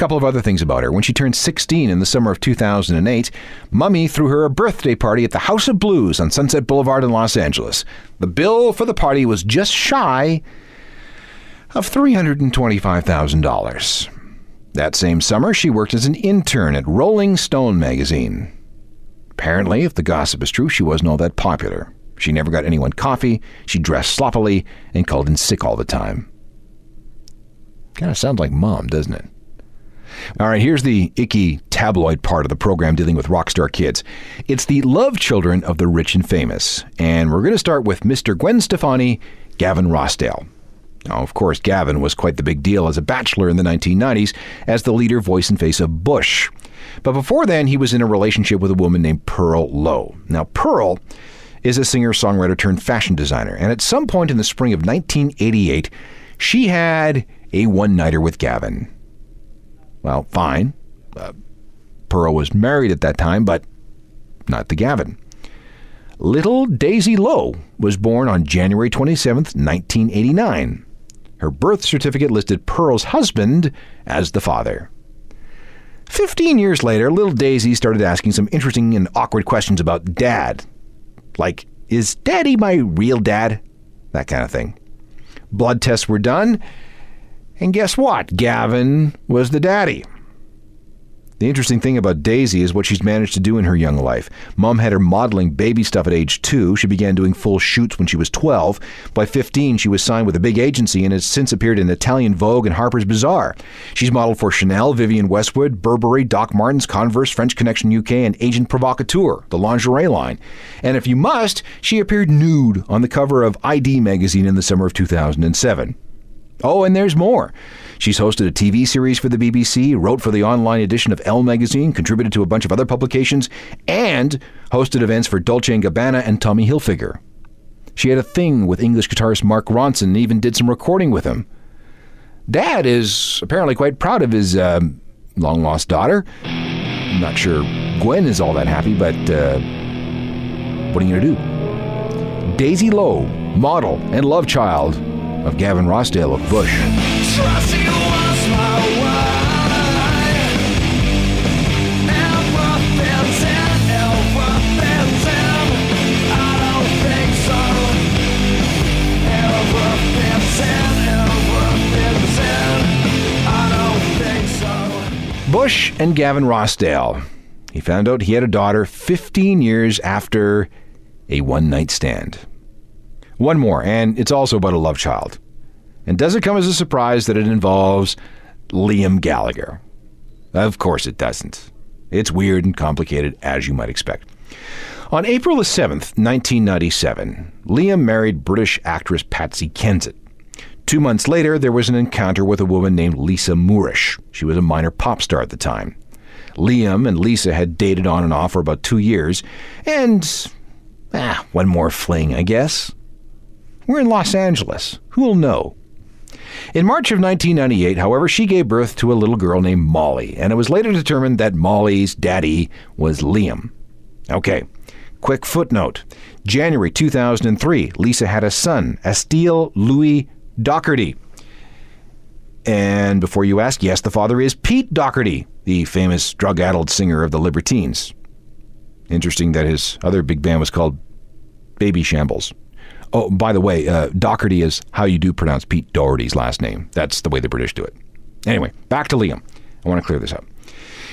Couple 0.00 0.16
of 0.16 0.24
other 0.24 0.40
things 0.40 0.62
about 0.62 0.82
her. 0.82 0.90
When 0.90 1.02
she 1.02 1.12
turned 1.12 1.36
16 1.36 1.90
in 1.90 1.98
the 1.98 2.06
summer 2.06 2.30
of 2.30 2.40
2008, 2.40 3.30
Mummy 3.70 4.08
threw 4.08 4.28
her 4.28 4.46
a 4.46 4.50
birthday 4.50 4.94
party 4.94 5.24
at 5.24 5.32
the 5.32 5.40
House 5.40 5.68
of 5.68 5.78
Blues 5.78 6.18
on 6.18 6.30
Sunset 6.30 6.66
Boulevard 6.66 7.04
in 7.04 7.10
Los 7.10 7.36
Angeles. 7.36 7.84
The 8.18 8.26
bill 8.26 8.72
for 8.72 8.86
the 8.86 8.94
party 8.94 9.26
was 9.26 9.44
just 9.44 9.70
shy 9.70 10.40
of 11.74 11.86
$325,000. 11.86 14.08
That 14.72 14.96
same 14.96 15.20
summer, 15.20 15.52
she 15.52 15.68
worked 15.68 15.92
as 15.92 16.06
an 16.06 16.14
intern 16.14 16.76
at 16.76 16.88
Rolling 16.88 17.36
Stone 17.36 17.78
magazine. 17.78 18.56
Apparently, 19.30 19.82
if 19.82 19.92
the 19.92 20.02
gossip 20.02 20.42
is 20.42 20.50
true, 20.50 20.70
she 20.70 20.82
wasn't 20.82 21.10
all 21.10 21.18
that 21.18 21.36
popular. 21.36 21.94
She 22.16 22.32
never 22.32 22.50
got 22.50 22.64
anyone 22.64 22.94
coffee, 22.94 23.42
she 23.66 23.78
dressed 23.78 24.14
sloppily, 24.14 24.64
and 24.94 25.06
called 25.06 25.28
in 25.28 25.36
sick 25.36 25.62
all 25.62 25.76
the 25.76 25.84
time. 25.84 26.32
Kind 27.96 28.10
of 28.10 28.16
sounds 28.16 28.40
like 28.40 28.50
mom, 28.50 28.86
doesn't 28.86 29.12
it? 29.12 29.26
All 30.38 30.48
right, 30.48 30.60
here's 30.60 30.82
the 30.82 31.12
icky 31.16 31.58
tabloid 31.70 32.22
part 32.22 32.44
of 32.44 32.50
the 32.50 32.56
program 32.56 32.94
dealing 32.94 33.16
with 33.16 33.28
rock 33.28 33.50
star 33.50 33.68
kids. 33.68 34.04
It's 34.48 34.64
the 34.64 34.82
love 34.82 35.18
children 35.18 35.64
of 35.64 35.78
the 35.78 35.86
rich 35.86 36.14
and 36.14 36.28
famous. 36.28 36.84
And 36.98 37.30
we're 37.30 37.42
going 37.42 37.54
to 37.54 37.58
start 37.58 37.84
with 37.84 38.00
Mr. 38.00 38.36
Gwen 38.36 38.60
Stefani, 38.60 39.20
Gavin 39.58 39.86
Rossdale. 39.86 40.46
Now, 41.06 41.22
of 41.22 41.34
course, 41.34 41.60
Gavin 41.60 42.00
was 42.00 42.14
quite 42.14 42.36
the 42.36 42.42
big 42.42 42.62
deal 42.62 42.86
as 42.86 42.98
a 42.98 43.02
bachelor 43.02 43.48
in 43.48 43.56
the 43.56 43.62
1990s 43.62 44.36
as 44.66 44.82
the 44.82 44.92
leader, 44.92 45.20
voice, 45.20 45.48
and 45.48 45.58
face 45.58 45.80
of 45.80 46.04
Bush. 46.04 46.50
But 47.02 47.12
before 47.12 47.46
then, 47.46 47.66
he 47.66 47.76
was 47.76 47.94
in 47.94 48.02
a 48.02 48.06
relationship 48.06 48.60
with 48.60 48.70
a 48.70 48.74
woman 48.74 49.02
named 49.02 49.24
Pearl 49.26 49.70
Lowe. 49.70 50.14
Now, 50.28 50.44
Pearl 50.44 50.98
is 51.62 51.78
a 51.78 51.84
singer 51.84 52.12
songwriter 52.12 52.56
turned 52.56 52.82
fashion 52.82 53.14
designer. 53.14 53.54
And 53.54 53.70
at 53.70 53.80
some 53.80 54.06
point 54.06 54.30
in 54.30 54.36
the 54.36 54.44
spring 54.44 54.72
of 54.72 54.86
1988, 54.86 55.90
she 56.38 56.68
had 56.68 57.26
a 57.52 57.66
one 57.66 57.96
nighter 57.96 58.20
with 58.20 58.38
Gavin. 58.38 58.92
Well, 60.02 60.24
fine. 60.30 60.74
Uh, 61.16 61.32
Pearl 62.08 62.34
was 62.34 62.54
married 62.54 62.90
at 62.90 63.00
that 63.02 63.18
time, 63.18 63.44
but 63.44 63.64
not 64.48 64.68
to 64.68 64.74
Gavin. 64.74 65.18
Little 66.18 66.66
Daisy 66.66 67.16
Lowe 67.16 67.54
was 67.78 67.96
born 67.96 68.28
on 68.28 68.44
January 68.44 68.90
27, 68.90 69.36
1989. 69.36 70.84
Her 71.38 71.50
birth 71.50 71.82
certificate 71.82 72.30
listed 72.30 72.66
Pearl's 72.66 73.04
husband 73.04 73.72
as 74.04 74.32
the 74.32 74.40
father. 74.42 74.90
Fifteen 76.06 76.58
years 76.58 76.82
later, 76.82 77.10
little 77.10 77.32
Daisy 77.32 77.74
started 77.74 78.02
asking 78.02 78.32
some 78.32 78.48
interesting 78.52 78.94
and 78.94 79.08
awkward 79.14 79.46
questions 79.46 79.80
about 79.80 80.14
dad. 80.14 80.64
Like, 81.38 81.66
is 81.88 82.16
daddy 82.16 82.56
my 82.56 82.74
real 82.74 83.18
dad? 83.18 83.60
That 84.12 84.26
kind 84.26 84.42
of 84.42 84.50
thing. 84.50 84.78
Blood 85.52 85.80
tests 85.80 86.08
were 86.08 86.18
done, 86.18 86.60
and 87.60 87.72
guess 87.72 87.96
what? 87.96 88.34
Gavin 88.34 89.14
was 89.28 89.50
the 89.50 89.60
daddy. 89.60 90.04
The 91.40 91.48
interesting 91.48 91.80
thing 91.80 91.96
about 91.96 92.22
Daisy 92.22 92.60
is 92.60 92.74
what 92.74 92.84
she's 92.84 93.02
managed 93.02 93.32
to 93.32 93.40
do 93.40 93.56
in 93.56 93.64
her 93.64 93.74
young 93.74 93.96
life. 93.96 94.28
Mom 94.58 94.78
had 94.78 94.92
her 94.92 94.98
modeling 94.98 95.52
baby 95.52 95.82
stuff 95.82 96.06
at 96.06 96.12
age 96.12 96.42
two. 96.42 96.76
She 96.76 96.86
began 96.86 97.14
doing 97.14 97.32
full 97.32 97.58
shoots 97.58 97.98
when 97.98 98.06
she 98.06 98.18
was 98.18 98.28
12. 98.28 98.78
By 99.14 99.24
15, 99.24 99.78
she 99.78 99.88
was 99.88 100.02
signed 100.02 100.26
with 100.26 100.36
a 100.36 100.40
big 100.40 100.58
agency 100.58 101.02
and 101.02 101.14
has 101.14 101.24
since 101.24 101.50
appeared 101.50 101.78
in 101.78 101.88
Italian 101.88 102.34
Vogue 102.34 102.66
and 102.66 102.74
Harper's 102.74 103.06
Bazaar. 103.06 103.56
She's 103.94 104.12
modeled 104.12 104.38
for 104.38 104.50
Chanel, 104.50 104.92
Vivienne 104.92 105.28
Westwood, 105.28 105.80
Burberry, 105.80 106.24
Doc 106.24 106.52
Martens, 106.52 106.84
Converse, 106.84 107.30
French 107.30 107.56
Connection 107.56 107.96
UK, 107.96 108.12
and 108.12 108.36
Agent 108.40 108.68
Provocateur, 108.68 109.46
the 109.48 109.56
lingerie 109.56 110.08
line. 110.08 110.38
And 110.82 110.94
if 110.94 111.06
you 111.06 111.16
must, 111.16 111.62
she 111.80 112.00
appeared 112.00 112.30
nude 112.30 112.84
on 112.86 113.00
the 113.00 113.08
cover 113.08 113.44
of 113.44 113.56
ID 113.64 114.00
magazine 114.00 114.44
in 114.44 114.56
the 114.56 114.62
summer 114.62 114.84
of 114.84 114.92
2007. 114.92 115.96
Oh, 116.62 116.84
and 116.84 116.94
there's 116.94 117.16
more. 117.16 117.52
She's 117.98 118.18
hosted 118.18 118.48
a 118.48 118.50
TV 118.50 118.88
series 118.88 119.18
for 119.18 119.28
the 119.28 119.36
BBC, 119.36 119.94
wrote 119.94 120.22
for 120.22 120.30
the 120.30 120.42
online 120.42 120.80
edition 120.80 121.12
of 121.12 121.20
Elle 121.24 121.42
magazine, 121.42 121.92
contributed 121.92 122.32
to 122.32 122.42
a 122.42 122.46
bunch 122.46 122.64
of 122.64 122.72
other 122.72 122.86
publications, 122.86 123.50
and 123.86 124.40
hosted 124.72 125.02
events 125.02 125.28
for 125.28 125.38
Dolce 125.38 125.76
& 125.78 125.78
Gabbana 125.78 126.26
and 126.26 126.40
Tommy 126.40 126.66
Hilfiger. 126.66 127.18
She 127.94 128.08
had 128.08 128.18
a 128.18 128.22
thing 128.22 128.66
with 128.66 128.80
English 128.80 129.08
guitarist 129.08 129.44
Mark 129.44 129.66
Ronson 129.66 130.04
and 130.04 130.16
even 130.16 130.40
did 130.40 130.56
some 130.56 130.70
recording 130.70 131.10
with 131.10 131.24
him. 131.24 131.46
Dad 132.50 132.86
is 132.86 133.40
apparently 133.42 133.74
quite 133.74 133.98
proud 133.98 134.22
of 134.22 134.32
his 134.32 134.56
uh, 134.56 134.80
long 135.36 135.62
lost 135.62 135.88
daughter. 135.88 136.24
I'm 136.44 137.20
not 137.20 137.36
sure 137.36 137.62
Gwen 138.00 138.24
is 138.24 138.40
all 138.40 138.54
that 138.54 138.66
happy, 138.66 138.96
but 138.96 139.14
uh, 139.28 139.58
what 140.92 141.02
are 141.02 141.06
you 141.06 141.20
going 141.20 141.20
to 141.20 141.34
do? 141.34 142.56
Daisy 142.56 142.90
Lowe, 142.90 143.26
model 143.56 143.98
and 144.12 144.24
love 144.24 144.46
child 144.46 144.96
of 145.44 145.56
Gavin 145.56 145.86
Rossdale 145.86 146.34
of 146.34 146.50
Bush. 146.50 146.74
Bush 165.50 165.92
and 165.98 166.14
Gavin 166.14 166.44
Rossdale. 166.44 167.22
He 167.72 167.80
found 167.80 168.08
out 168.08 168.22
he 168.22 168.34
had 168.34 168.44
a 168.44 168.48
daughter 168.48 168.84
15 168.84 169.60
years 169.62 169.98
after 170.00 170.68
a 171.28 171.40
one 171.40 171.68
night 171.68 171.90
stand. 171.90 172.38
One 173.40 173.58
more, 173.58 173.82
and 173.82 174.18
it's 174.18 174.30
also 174.30 174.58
about 174.58 174.74
a 174.74 174.78
love 174.78 174.98
child. 174.98 175.38
And 176.06 176.18
does 176.18 176.34
it 176.34 176.42
come 176.42 176.58
as 176.58 176.66
a 176.66 176.74
surprise 176.74 177.24
that 177.24 177.38
it 177.38 177.48
involves 177.48 178.14
Liam 178.68 179.18
Gallagher? 179.18 179.80
Of 180.52 180.76
course 180.76 181.06
it 181.06 181.16
doesn't. 181.16 181.72
It's 182.10 182.30
weird 182.30 182.66
and 182.66 182.76
complicated, 182.76 183.38
as 183.40 183.66
you 183.66 183.72
might 183.72 183.88
expect. 183.88 184.28
On 185.10 185.24
April 185.24 185.56
the 185.56 185.62
7th, 185.62 186.18
1997, 186.18 187.50
Liam 187.64 188.02
married 188.02 188.44
British 188.44 188.78
actress 188.84 189.24
Patsy 189.30 189.70
Kensit. 189.70 190.16
Two 190.84 191.00
months 191.00 191.26
later, 191.26 191.58
there 191.58 191.72
was 191.72 191.88
an 191.88 191.94
encounter 191.94 192.44
with 192.44 192.60
a 192.60 192.66
woman 192.66 192.94
named 192.94 193.16
Lisa 193.16 193.56
Moorish. 193.56 194.18
She 194.32 194.44
was 194.44 194.58
a 194.58 194.62
minor 194.62 194.90
pop 194.90 195.22
star 195.22 195.40
at 195.40 195.48
the 195.48 195.56
time. 195.56 195.96
Liam 196.56 197.08
and 197.08 197.18
Lisa 197.18 197.54
had 197.54 197.78
dated 197.78 198.06
on 198.06 198.22
and 198.22 198.34
off 198.34 198.52
for 198.52 198.60
about 198.60 198.82
two 198.82 198.98
years, 198.98 199.42
and 199.86 200.52
ah, 201.14 201.46
one 201.52 201.68
more 201.68 201.88
fling, 201.88 202.34
I 202.34 202.42
guess. 202.42 202.92
We're 203.90 203.98
in 203.98 204.08
Los 204.08 204.36
Angeles. 204.36 205.00
Who'll 205.08 205.34
know? 205.34 205.74
In 206.74 206.86
March 206.86 207.10
of 207.10 207.18
1998, 207.18 207.98
however, 207.98 208.28
she 208.28 208.46
gave 208.46 208.68
birth 208.68 208.94
to 208.94 209.12
a 209.12 209.14
little 209.14 209.34
girl 209.34 209.60
named 209.60 209.82
Molly, 209.82 210.36
and 210.36 210.52
it 210.52 210.56
was 210.56 210.70
later 210.70 210.92
determined 210.92 211.38
that 211.38 211.56
Molly's 211.56 212.14
daddy 212.14 212.70
was 212.96 213.20
Liam. 213.20 213.72
Okay, 214.30 214.62
Quick 215.20 215.44
footnote 215.44 216.04
January 216.46 216.92
2003, 216.92 217.90
Lisa 217.98 218.28
had 218.28 218.44
a 218.44 218.50
son, 218.52 218.96
Asteel 219.04 219.72
Louis 219.74 220.30
Docherty. 220.60 221.16
And 222.64 223.20
before 223.20 223.44
you 223.44 223.58
ask, 223.58 223.82
yes, 223.82 224.02
the 224.02 224.10
father 224.12 224.40
is 224.40 224.54
Pete 224.54 224.94
Docherty, 224.94 225.48
the 225.64 225.84
famous 225.84 226.32
drug 226.34 226.60
addled 226.60 226.90
singer 226.90 227.24
of 227.24 227.32
the 227.32 227.40
Libertines. 227.40 228.14
Interesting 229.08 229.50
that 229.50 229.66
his 229.66 229.98
other 230.04 230.22
big 230.22 230.42
band 230.42 230.60
was 230.60 230.70
called 230.70 230.96
Babyshambles. 231.80 232.52
Oh, 233.12 233.30
by 233.30 233.52
the 233.52 233.60
way, 233.60 233.88
uh, 233.88 234.08
Docherty 234.10 234.62
is 234.62 234.80
how 234.92 235.04
you 235.04 235.18
do 235.18 235.32
pronounce 235.32 235.64
Pete 235.64 235.92
Doherty's 235.92 236.36
last 236.36 236.62
name. 236.62 236.88
That's 236.92 237.22
the 237.22 237.28
way 237.28 237.40
the 237.40 237.48
British 237.48 237.74
do 237.74 237.82
it. 237.82 237.94
Anyway, 238.46 238.72
back 238.88 239.08
to 239.08 239.16
Liam. 239.16 239.42
I 239.84 239.88
want 239.88 240.00
to 240.00 240.06
clear 240.06 240.18
this 240.18 240.32
up. 240.32 240.44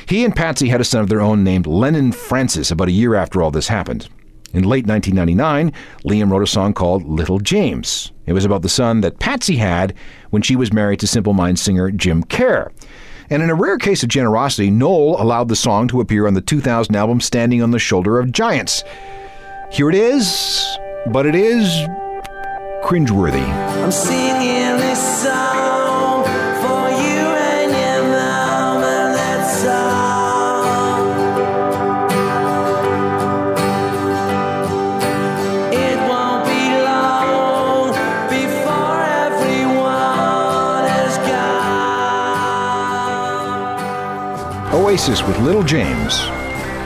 He 0.08 0.24
and 0.24 0.36
Patsy 0.36 0.70
had 0.70 0.80
a 0.80 0.86
son 0.86 1.02
of 1.02 1.10
their 1.10 1.22
own 1.22 1.44
named 1.44 1.68
Lennon 1.68 2.12
Francis 2.12 2.72
about 2.72 2.88
a 2.88 2.94
year 2.94 3.16
after 3.16 3.42
all 3.42 3.52
this 3.52 3.68
happened. 3.68 4.08
In 4.54 4.64
late 4.64 4.88
1999, 4.88 5.74
Liam 6.06 6.32
wrote 6.32 6.44
a 6.44 6.48
song 6.48 6.74
called 6.74 7.06
Little 7.06 7.40
James. 7.40 8.14
It 8.26 8.34
was 8.34 8.46
about 8.46 8.62
the 8.62 8.70
son 8.70 9.02
that 9.02 9.20
Patsy 9.20 9.58
had 9.58 9.94
when 10.30 10.42
she 10.42 10.56
was 10.56 10.72
married 10.72 11.02
to 11.02 11.08
Simple 11.08 11.34
Minds 11.34 11.62
singer 11.62 11.92
Jim 11.92 12.24
Kerr. 12.24 12.72
And 13.30 13.44
in 13.44 13.50
a 13.50 13.56
rare 13.56 13.78
case 13.78 14.04
of 14.04 14.10
generosity, 14.10 14.72
Noel 14.72 15.22
allowed 15.22 15.50
the 15.50 15.56
song 15.56 15.90
to 15.90 16.00
appear 16.00 16.28
on 16.28 16.34
the 16.34 16.42
2000 16.42 16.96
album 16.96 17.20
Standing 17.20 17.62
on 17.62 17.72
the 17.72 17.80
Shoulder 17.80 18.20
of 18.20 18.32
Giants. 18.32 18.86
Here 19.70 19.90
it 19.90 19.96
is, 19.96 20.78
but 21.12 21.26
it 21.26 21.36
is 21.36 21.88
cringeworthy. 22.84 23.44
I'm 23.84 23.92
singing 23.92 24.78
this 24.78 25.24
song 25.24 26.24
for 26.62 26.90
you 26.90 27.26
and 27.52 27.72
your 27.72 28.04
mom, 28.12 28.84
and 28.84 29.16
that's 29.16 29.66
all. 29.66 30.98
It 35.72 35.98
won't 36.10 36.46
be 36.46 36.64
long 36.84 37.92
before 38.30 39.02
everyone 39.26 40.86
is 41.06 41.18
gone. 44.70 44.74
Oasis 44.74 45.22
with 45.24 45.40
Little 45.40 45.64
James, 45.64 46.20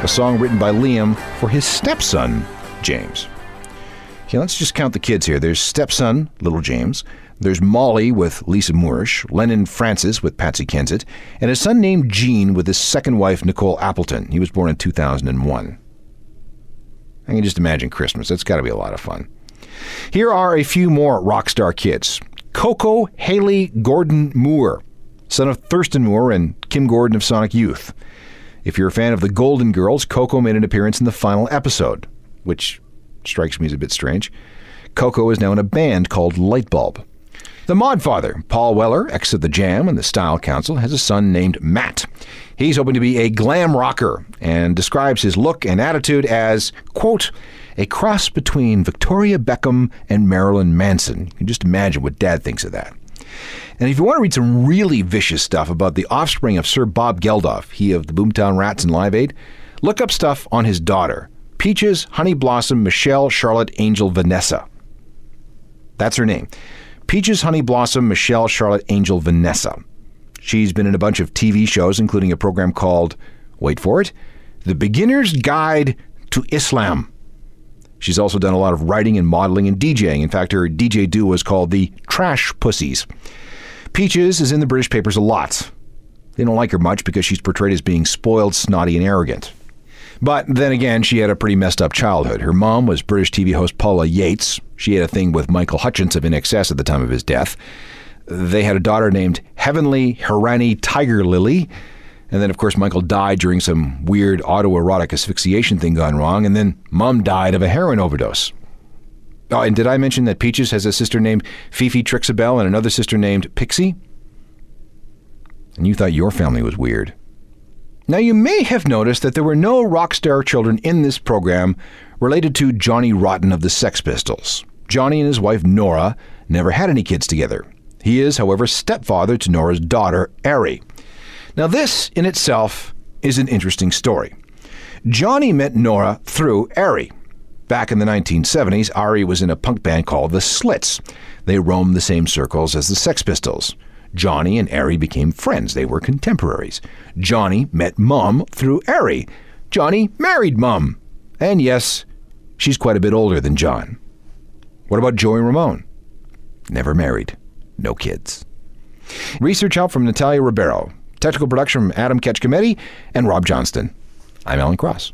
a 0.03 0.07
song 0.07 0.39
written 0.39 0.57
by 0.60 0.71
Liam 0.71 1.15
for 1.39 1.49
his 1.49 1.65
stepson, 1.65 2.45
James. 2.81 3.27
Okay, 4.31 4.39
let's 4.39 4.57
just 4.57 4.75
count 4.75 4.93
the 4.93 4.99
kids 4.99 5.25
here. 5.25 5.41
There's 5.41 5.59
stepson, 5.59 6.29
Little 6.39 6.61
James. 6.61 7.03
There's 7.41 7.61
Molly 7.61 8.13
with 8.13 8.41
Lisa 8.47 8.71
Moorish, 8.71 9.25
Lennon 9.29 9.65
Francis 9.65 10.23
with 10.23 10.37
Patsy 10.37 10.65
Kensit, 10.65 11.03
and 11.41 11.51
a 11.51 11.55
son 11.57 11.81
named 11.81 12.09
Gene 12.09 12.53
with 12.53 12.65
his 12.65 12.77
second 12.77 13.17
wife, 13.17 13.43
Nicole 13.43 13.77
Appleton. 13.81 14.31
He 14.31 14.39
was 14.39 14.49
born 14.49 14.69
in 14.69 14.77
2001. 14.77 15.77
I 17.27 17.31
can 17.33 17.43
just 17.43 17.57
imagine 17.57 17.89
Christmas. 17.89 18.29
That's 18.29 18.45
got 18.45 18.55
to 18.55 18.63
be 18.63 18.69
a 18.69 18.75
lot 18.77 18.93
of 18.93 19.01
fun. 19.01 19.27
Here 20.11 20.31
are 20.31 20.55
a 20.55 20.63
few 20.63 20.89
more 20.89 21.21
rock 21.21 21.49
star 21.49 21.73
kids. 21.73 22.21
Coco 22.53 23.09
Haley 23.17 23.67
Gordon 23.81 24.31
Moore, 24.33 24.81
son 25.27 25.49
of 25.49 25.57
Thurston 25.57 26.05
Moore 26.05 26.31
and 26.31 26.55
Kim 26.69 26.87
Gordon 26.87 27.17
of 27.17 27.23
Sonic 27.25 27.53
Youth. 27.53 27.93
If 28.63 28.77
you're 28.77 28.87
a 28.87 28.93
fan 28.93 29.11
of 29.11 29.19
the 29.19 29.27
Golden 29.27 29.73
Girls, 29.73 30.05
Coco 30.05 30.39
made 30.39 30.55
an 30.55 30.63
appearance 30.63 31.01
in 31.01 31.05
the 31.05 31.11
final 31.11 31.49
episode, 31.51 32.07
which 32.45 32.79
strikes 33.25 33.60
me 33.60 33.65
as 33.65 33.73
a 33.73 33.77
bit 33.77 33.91
strange. 33.91 34.31
Coco 34.95 35.29
is 35.29 35.39
now 35.39 35.51
in 35.51 35.60
a 35.60 35.63
band 35.63 36.10
called 36.10 36.36
Lightbulb. 36.36 37.03
The 37.67 37.75
Mod 37.75 38.01
Father, 38.01 38.43
Paul 38.49 38.75
Weller, 38.75 39.07
ex 39.12 39.34
of 39.34 39.41
the 39.41 39.47
Jam 39.47 39.88
and 39.88 39.97
the 39.97 40.03
Style 40.03 40.39
Council, 40.39 40.77
has 40.77 40.91
a 40.91 40.97
son 40.97 41.31
named 41.31 41.62
Matt. 41.62 42.05
He's 42.57 42.75
hoping 42.75 42.95
to 42.95 42.99
be 42.99 43.17
a 43.19 43.29
glam 43.29 43.77
rocker 43.77 44.25
and 44.41 44.75
describes 44.75 45.21
his 45.21 45.38
look 45.38 45.65
and 45.65 45.79
attitude 45.79 46.25
as, 46.25 46.73
quote, 46.93 47.31
a 47.77 47.86
cross 47.86 48.29
between 48.29 48.84
Victoria 48.84 49.39
Beckham 49.39 49.91
and 50.10 50.27
Marilyn 50.27 50.75
Manson. 50.75 51.27
You 51.27 51.34
can 51.38 51.47
just 51.47 51.63
imagine 51.63 52.03
what 52.03 52.19
dad 52.19 52.43
thinks 52.43 52.63
of 52.63 52.71
that. 52.73 52.93
And 53.79 53.89
if 53.89 53.97
you 53.97 54.03
want 54.03 54.17
to 54.17 54.21
read 54.21 54.34
some 54.34 54.65
really 54.65 55.01
vicious 55.01 55.41
stuff 55.41 55.69
about 55.69 55.95
the 55.95 56.05
offspring 56.10 56.57
of 56.57 56.67
Sir 56.67 56.86
Bob 56.86 57.21
Geldof, 57.21 57.71
he 57.71 57.93
of 57.93 58.07
the 58.07 58.13
Boomtown 58.13 58.57
Rats 58.57 58.84
and 58.84 58.91
Live 58.91 59.15
Aid, 59.15 59.34
look 59.81 60.01
up 60.01 60.12
stuff 60.12 60.47
on 60.51 60.65
his 60.65 60.79
daughter, 60.79 61.29
Peaches, 61.62 62.06
Honey 62.06 62.34
Blossom, 62.34 62.82
Michelle, 62.82 63.30
Charlotte, 63.30 63.69
Angel, 63.78 64.10
Vanessa. 64.10 64.67
That's 66.00 66.15
her 66.15 66.26
name. 66.26 66.47
Peaches, 67.06 67.43
Honey 67.43 67.62
Blossom, 67.62 68.08
Michelle, 68.08 68.47
Charlotte, 68.47 68.84
Angel, 68.89 69.19
Vanessa. 69.19 69.78
She's 70.39 70.74
been 70.74 70.88
in 70.88 70.95
a 70.95 70.97
bunch 70.97 71.19
of 71.19 71.36
TV 71.36 71.67
shows, 71.67 72.00
including 72.00 72.32
a 72.32 72.36
program 72.36 72.71
called, 72.74 73.15
wait 73.60 73.80
for 73.80 74.02
it, 74.02 74.12
The 74.65 74.74
Beginner's 74.74 75.34
Guide 75.34 75.95
to 76.32 76.43
Islam. 76.52 77.13
She's 78.00 78.17
also 78.17 78.39
done 78.39 78.56
a 78.56 78.60
lot 78.60 78.74
of 78.74 78.89
writing 78.89 79.19
and 79.19 79.28
modeling 79.28 79.67
and 79.67 79.78
DJing. 79.78 80.24
In 80.24 80.30
fact, 80.30 80.54
her 80.54 80.67
DJ 80.67 81.08
duo 81.08 81.30
was 81.30 81.43
called 81.43 81.69
the 81.69 81.93
Trash 82.10 82.52
Pussies. 82.60 83.06
Peaches 83.93 84.41
is 84.41 84.52
in 84.52 84.62
the 84.62 84.65
British 84.65 84.89
papers 84.89 85.15
a 85.15 85.21
lot. 85.21 85.69
They 86.38 86.43
don't 86.43 86.56
like 86.56 86.71
her 86.71 86.80
much 86.80 87.04
because 87.04 87.24
she's 87.24 87.39
portrayed 87.39 87.74
as 87.74 87.82
being 87.82 88.08
spoiled, 88.08 88.56
snotty, 88.56 88.97
and 88.97 89.06
arrogant. 89.06 89.54
But 90.21 90.45
then 90.47 90.71
again, 90.71 91.01
she 91.01 91.17
had 91.17 91.31
a 91.31 91.36
pretty 91.36 91.55
messed 91.55 91.81
up 91.81 91.93
childhood. 91.93 92.41
Her 92.41 92.53
mom 92.53 92.86
was 92.86 93.01
British 93.01 93.31
TV 93.31 93.53
host 93.55 93.77
Paula 93.77 94.05
Yates. 94.05 94.60
She 94.75 94.93
had 94.93 95.03
a 95.03 95.07
thing 95.07 95.31
with 95.31 95.49
Michael 95.49 95.79
Hutchence 95.79 96.15
of 96.15 96.23
INXS 96.23 96.69
at 96.69 96.77
the 96.77 96.84
time 96.84 97.01
of 97.01 97.10
his 97.10 97.23
death. 97.23 97.57
They 98.27 98.63
had 98.63 98.75
a 98.75 98.79
daughter 98.79 99.10
named 99.10 99.41
Heavenly 99.55 100.15
Hiraani 100.15 100.77
Tiger 100.81 101.25
Lily. 101.25 101.67
And 102.29 102.41
then, 102.41 102.49
of 102.49 102.57
course, 102.57 102.77
Michael 102.77 103.01
died 103.01 103.39
during 103.39 103.60
some 103.60 104.05
weird 104.05 104.41
autoerotic 104.41 105.12
asphyxiation 105.12 105.79
thing 105.79 105.95
gone 105.95 106.15
wrong. 106.15 106.45
And 106.45 106.55
then 106.55 106.81
mom 106.91 107.23
died 107.23 107.55
of 107.55 107.62
a 107.62 107.67
heroin 107.67 107.99
overdose. 107.99 108.53
Oh, 109.49 109.62
and 109.62 109.75
did 109.75 109.88
I 109.88 109.97
mention 109.97 110.25
that 110.25 110.39
Peaches 110.39 110.71
has 110.71 110.86
a 110.86 110.93
sister 110.93 111.19
named 111.19 111.45
Fifi 111.71 112.03
Trixibelle 112.03 112.60
and 112.60 112.67
another 112.67 112.89
sister 112.89 113.17
named 113.17 113.53
Pixie? 113.55 113.95
And 115.77 115.88
you 115.88 115.93
thought 115.93 116.13
your 116.13 116.31
family 116.31 116.62
was 116.62 116.77
weird. 116.77 117.13
Now, 118.12 118.17
you 118.17 118.34
may 118.34 118.63
have 118.63 118.89
noticed 118.89 119.21
that 119.21 119.36
there 119.36 119.43
were 119.45 119.56
no 119.56 119.82
rock 119.82 120.13
star 120.13 120.43
children 120.43 120.80
in 120.80 121.02
this 121.02 121.17
program 121.17 121.78
related 122.19 122.54
to 122.56 122.74
Johnny 122.74 123.13
Rotten 123.13 123.54
of 123.54 123.62
the 123.62 123.69
Sex 123.69 124.02
Pistols. 124.02 124.65
Johnny 124.89 125.21
and 125.21 125.28
his 125.28 125.39
wife 125.39 125.63
Nora 125.63 126.17
never 126.50 126.71
had 126.71 126.89
any 126.89 127.04
kids 127.04 127.26
together. 127.26 127.65
He 128.04 128.19
is, 128.19 128.38
however, 128.38 128.67
stepfather 128.67 129.38
to 129.38 129.50
Nora's 129.50 129.80
daughter, 129.80 130.30
Ari. 130.43 130.84
Now, 131.56 131.67
this 131.67 132.10
in 132.10 132.26
itself 132.26 132.93
is 133.21 133.38
an 133.38 133.47
interesting 133.47 133.93
story. 133.93 134.36
Johnny 135.08 135.54
met 135.54 135.78
Nora 135.78 136.19
through 136.26 136.67
Ari. 136.76 137.13
Back 137.69 137.93
in 137.93 138.00
the 138.00 138.06
1970s, 138.06 138.91
Ari 138.93 139.24
was 139.24 139.41
in 139.41 139.50
a 139.50 139.56
punk 139.56 139.84
band 139.84 140.06
called 140.06 140.32
the 140.32 140.41
Slits. 140.41 141.00
They 141.45 141.60
roamed 141.60 141.95
the 141.95 142.02
same 142.02 142.28
circles 142.28 142.76
as 142.76 142.89
the 142.89 142.95
Sex 142.95 143.24
Pistols. 143.24 143.74
Johnny 144.13 144.58
and 144.60 144.69
Ari 144.71 144.97
became 144.97 145.32
friends. 145.32 145.74
They 145.74 145.86
were 145.86 146.00
contemporaries. 146.00 146.82
Johnny 147.17 147.67
met 147.71 147.97
Mom 147.97 148.45
through 148.52 148.82
Ari. 148.88 149.28
Johnny 149.69 150.10
married 150.17 150.58
Mom. 150.58 151.00
And 151.39 151.62
yes, 151.62 152.06
she's 152.58 152.78
quite 152.78 152.97
a 152.97 153.02
bit 153.02 153.13
older 153.13 153.39
than 153.39 153.56
John. 153.56 154.00
What 154.88 154.97
about 154.97 155.15
Joey 155.15 155.41
Ramone? 155.41 155.86
Never 156.69 156.93
married. 156.93 157.38
No 157.78 157.93
kids. 157.93 158.45
Research 159.39 159.76
help 159.76 159.91
from 159.91 160.06
Natalia 160.06 160.41
Ribeiro. 160.41 160.91
Technical 161.19 161.47
production 161.47 161.82
from 161.82 161.93
Adam 161.95 162.19
Ketchcometti 162.19 162.78
and 163.13 163.28
Rob 163.28 163.45
Johnston. 163.45 163.93
I'm 164.45 164.60
Alan 164.60 164.78
Cross. 164.78 165.13